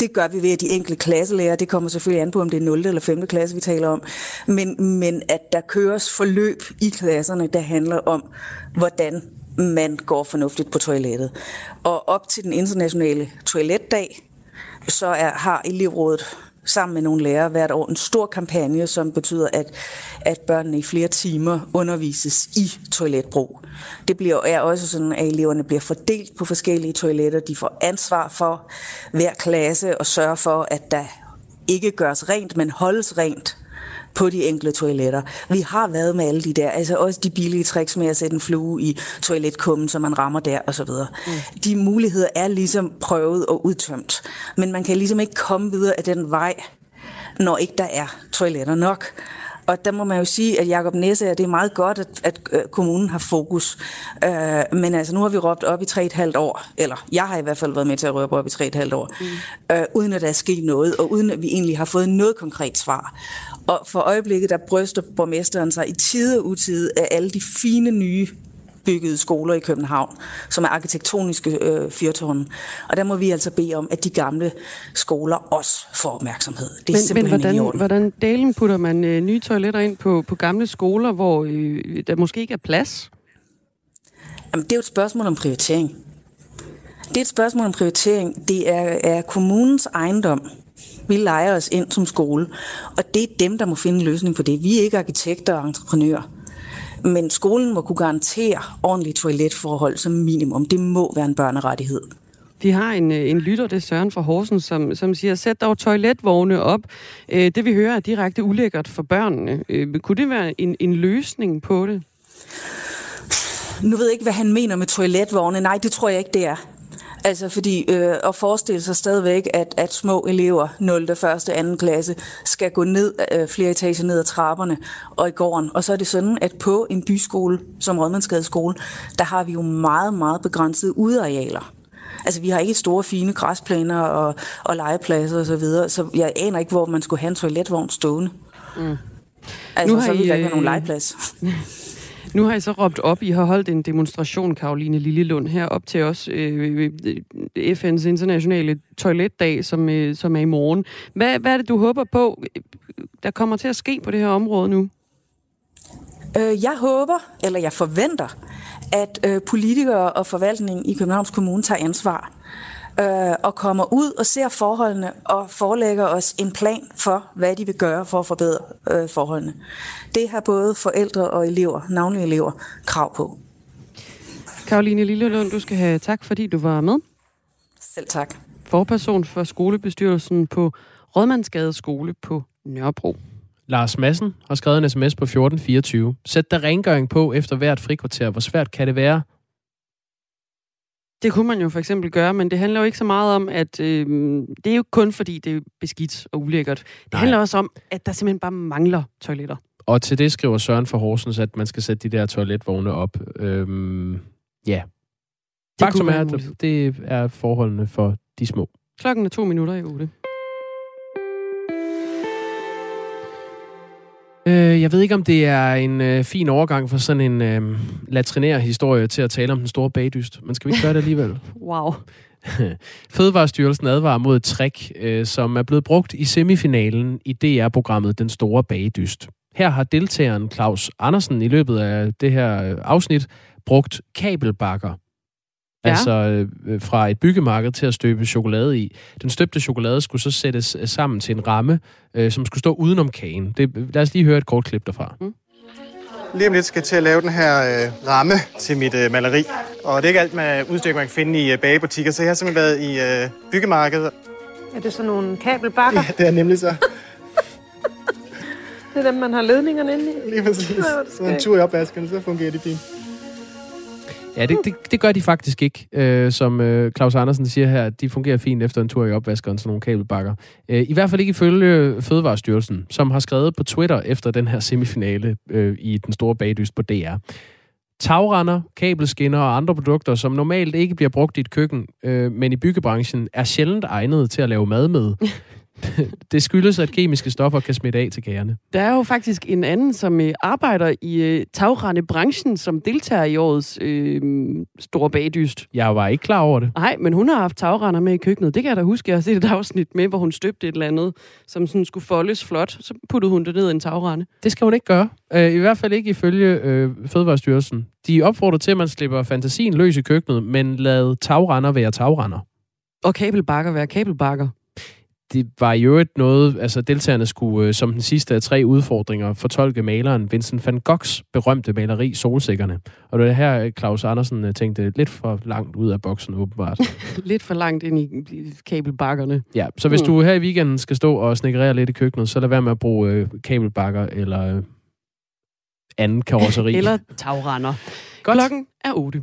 [0.00, 1.56] det gør vi ved at de enkelte klasselærer.
[1.56, 2.86] Det kommer selvfølgelig an på, om det er 0.
[2.86, 3.26] eller 5.
[3.26, 4.02] klasse, vi taler om.
[4.46, 8.24] Men, men at der køres forløb i klasserne, der handler om,
[8.76, 9.22] hvordan
[9.58, 11.30] man går fornuftigt på toilettet.
[11.84, 14.22] Og op til den internationale toiletdag,
[14.88, 16.36] så er, har elevrådet
[16.68, 19.74] sammen med nogle lærere hvert år en stor kampagne, som betyder, at,
[20.20, 23.60] at børnene i flere timer undervises i toiletbrug.
[24.08, 27.40] Det bliver, er også sådan, at eleverne bliver fordelt på forskellige toiletter.
[27.40, 28.70] De får ansvar for
[29.12, 31.04] hver klasse og sørge for, at der
[31.68, 33.57] ikke gøres rent, men holdes rent
[34.18, 35.22] på de enkelte toiletter.
[35.50, 38.34] Vi har været med alle de der, altså også de billige tricks med at sætte
[38.34, 41.06] en flue i toiletkummen, så man rammer der og så videre.
[41.26, 41.32] Mm.
[41.64, 44.22] De muligheder er ligesom prøvet og udtømt,
[44.56, 46.54] men man kan ligesom ikke komme videre af den vej,
[47.40, 49.04] når ikke der er toiletter nok.
[49.68, 52.40] Og der må man jo sige, at Jacob Næsse, det er meget godt, at, at
[52.52, 53.78] øh, kommunen har fokus.
[54.24, 57.28] Øh, men altså, nu har vi råbt op i tre et halvt år, eller jeg
[57.28, 59.08] har i hvert fald været med til at råbe op i tre et halvt år,
[59.20, 59.76] mm.
[59.76, 62.36] øh, uden at der er sket noget, og uden at vi egentlig har fået noget
[62.36, 63.14] konkret svar.
[63.66, 67.90] Og for øjeblikket, der bryster borgmesteren sig i tide og utide af alle de fine
[67.90, 68.28] nye
[68.88, 70.16] byggede skoler i København,
[70.50, 72.46] som er arkitektoniske øh, fyrtårne.
[72.88, 74.52] Og der må vi altså bede om, at de gamle
[74.94, 76.68] skoler også får opmærksomhed.
[76.68, 77.78] Det er Men, men simpelthen ikke i hvordan, orden.
[77.78, 82.16] hvordan delen putter man øh, nye toiletter ind på, på gamle skoler, hvor øh, der
[82.16, 83.10] måske ikke er plads?
[84.52, 85.96] Jamen, det er jo et spørgsmål om prioritering.
[87.08, 88.48] Det er et spørgsmål om prioritering.
[88.48, 90.50] Det er, er kommunens ejendom.
[91.08, 92.46] Vi leger os ind som skole,
[92.96, 94.62] og det er dem, der må finde en løsning på det.
[94.62, 96.37] Vi er ikke arkitekter og entreprenører.
[97.04, 100.64] Men skolen må kunne garantere ordentlige toiletforhold som minimum.
[100.64, 102.00] Det må være en børnerettighed.
[102.62, 105.60] Vi har en, øh, en lytter, det er Søren fra Horsen, som, som siger, sæt
[105.60, 106.80] dog toiletvogne op.
[107.28, 109.64] Øh, det vi hører er direkte ulækkert for børnene.
[109.68, 112.02] Øh, kunne det være en, en løsning på det?
[113.82, 115.60] Nu ved jeg ikke, hvad han mener med toiletvogne.
[115.60, 116.77] Nej, det tror jeg ikke, det er.
[117.28, 121.76] Altså fordi øh, at forestille sig stadigvæk, at, at små elever, 0., 1., 2.
[121.78, 122.14] klasse,
[122.44, 124.78] skal gå ned øh, flere etager ned ad trapperne
[125.16, 125.70] og i gården.
[125.74, 128.74] Og så er det sådan, at på en byskole, som Rådmandsgade skole,
[129.18, 131.72] der har vi jo meget, meget begrænsede udearealer.
[132.24, 136.32] Altså, vi har ikke store, fine græsplæner og, og legepladser osv., så, videre, så jeg
[136.36, 138.30] aner ikke, hvor man skulle have en toiletvogn stående.
[138.76, 138.96] Mm.
[139.76, 141.16] Altså, Nu har så ville I, der ikke være øh, nogen legeplads.
[142.34, 145.86] Nu har I så råbt op, I har holdt en demonstration, Karoline Lillelund, her op
[145.86, 147.16] til os øh, øh
[147.56, 150.84] FN's internationale toiletdag, som, øh, som er i morgen.
[151.14, 152.62] Hvad, hvad er det, du håber på, øh,
[153.22, 154.88] der kommer til at ske på det her område nu?
[156.36, 158.36] Øh, jeg håber, eller jeg forventer,
[158.92, 162.32] at øh, politikere og forvaltningen i Københavns Kommune tager ansvar
[163.00, 167.66] øh, og kommer ud og ser forholdene og forelægger os en plan for, hvad de
[167.66, 168.58] vil gøre for at forbedre
[168.90, 169.54] øh, forholdene.
[170.14, 172.52] Det har både forældre og elever, navnlige elever,
[172.86, 173.38] krav på.
[174.66, 176.96] Karoline Lillelund, du skal have tak, fordi du var med.
[177.80, 178.34] Selv tak.
[178.64, 180.72] Forperson for skolebestyrelsen på
[181.16, 183.16] Rådmandsgade Skole på Nørrebro.
[183.66, 186.14] Lars Madsen har skrevet en sms på 1424.
[186.26, 188.30] Sæt der rengøring på efter hvert frikvarter.
[188.30, 189.22] Hvor svært kan det være?
[191.22, 193.48] Det kunne man jo for eksempel gøre, men det handler jo ikke så meget om,
[193.48, 194.06] at øh,
[194.64, 196.78] det er jo kun fordi, det er beskidt og ulækkert.
[197.04, 197.20] Det Nej.
[197.20, 199.56] handler også om, at der simpelthen bare mangler toiletter.
[199.86, 203.16] Og til det skriver Søren for Horsens, at man skal sætte de der toiletvogne op.
[203.36, 204.12] Øhm,
[204.66, 204.82] ja.
[205.78, 208.68] Det Faktum er, at det er forholdene for de små.
[209.00, 210.10] Klokken er to minutter i otte.
[214.48, 217.78] Øh, jeg ved ikke, om det er en øh, fin overgang for sådan en øh,
[218.08, 220.40] latrinær historie til at tale om den store bagdyst.
[220.42, 221.38] Men skal vi ikke gøre det alligevel?
[221.62, 221.94] Wow.
[223.16, 228.28] Fødevarestyrelsen advarer mod et trick, øh, som er blevet brugt i semifinalen i DR-programmet Den
[228.28, 229.28] Store Bagedyst.
[229.54, 233.26] Her har deltageren Claus Andersen i løbet af det her øh, afsnit
[233.66, 234.94] brugt kabelbakker.
[235.84, 235.90] Ja.
[235.90, 238.96] Altså øh, fra et byggemarked til at støbe chokolade i.
[239.22, 241.80] Den støbte chokolade skulle så sættes øh, sammen til en ramme,
[242.14, 243.54] øh, som skulle stå udenom kagen.
[243.56, 245.14] Det, lad os lige høre et kort klip derfra.
[245.20, 245.34] Mm.
[246.34, 249.12] Lige om lidt skal jeg til at lave den her øh, ramme til mit øh,
[249.12, 249.44] maleri.
[249.84, 252.30] Og det er ikke alt med udstyr, man kan finde i øh, bagebutikker, så jeg
[252.30, 254.10] har simpelthen været i øh, byggemarkedet.
[254.76, 256.00] Er det sådan nogle kabelbakker?
[256.08, 256.74] Ja, det er nemlig så.
[258.94, 260.30] Det er dem, man har ledningerne inde i?
[260.30, 260.76] Lige præcis.
[260.78, 260.84] Nå,
[261.16, 262.78] Så en tur i opvasken, så fungerer det fint.
[264.38, 265.88] Ja, det, det, det gør de faktisk ikke.
[265.92, 269.58] Øh, som øh, Claus Andersen siger her, de fungerer fint efter en tur i opvaskeren,
[269.58, 270.34] sådan nogle kabelbakker.
[270.68, 274.60] Øh, I hvert fald ikke ifølge Fødevarestyrelsen, som har skrevet på Twitter efter den her
[274.60, 277.14] semifinale øh, i den store bagdyst på DR.
[278.00, 282.52] Tagrender, kabelskinner og andre produkter, som normalt ikke bliver brugt i et køkken, øh, men
[282.52, 285.14] i byggebranchen, er sjældent egnet til at lave mad med.
[286.32, 288.56] det skyldes, at kemiske stoffer kan smitte af til kagerne.
[288.72, 293.36] Der er jo faktisk en anden, som øh, arbejder i øh, tagrendebranchen, som deltager i
[293.36, 294.22] årets øh,
[294.78, 295.66] store bagdyst.
[295.74, 296.70] Jeg var ikke klar over det.
[296.76, 298.54] Nej, men hun har haft tagrender med i køkkenet.
[298.54, 299.10] Det kan jeg da huske.
[299.10, 301.12] Jeg har set et afsnit med, hvor hun støbte et eller andet,
[301.46, 302.76] som sådan skulle foldes flot.
[302.80, 304.26] Så puttede hun det ned i en tagrende.
[304.42, 305.08] Det skal hun ikke gøre.
[305.32, 307.86] Øh, I hvert fald ikke ifølge øh, Fødevarestyrelsen.
[308.06, 312.38] De opfordrer til, at man slipper fantasien løs i køkkenet, men lad tagrender være tagrender.
[313.04, 314.48] Og kabelbakker være kabelbakker
[315.32, 319.32] det var jo et noget, altså deltagerne skulle øh, som den sidste af tre udfordringer
[319.32, 322.80] fortolke maleren Vincent van Goghs berømte maleri Solsikkerne.
[323.10, 326.80] Og det er her, Claus Andersen øh, tænkte lidt for langt ud af boksen, åbenbart.
[327.24, 328.08] lidt for langt ind i
[328.66, 329.42] kabelbakkerne.
[329.54, 330.06] Ja, så hvis mm.
[330.06, 332.70] du her i weekenden skal stå og snikkerere lidt i køkkenet, så lad være med
[332.70, 334.62] at bruge øh, kabelbakker eller øh,
[335.98, 336.74] anden karosseri.
[336.74, 337.74] eller tagrender.
[338.22, 339.22] Klokken er 8.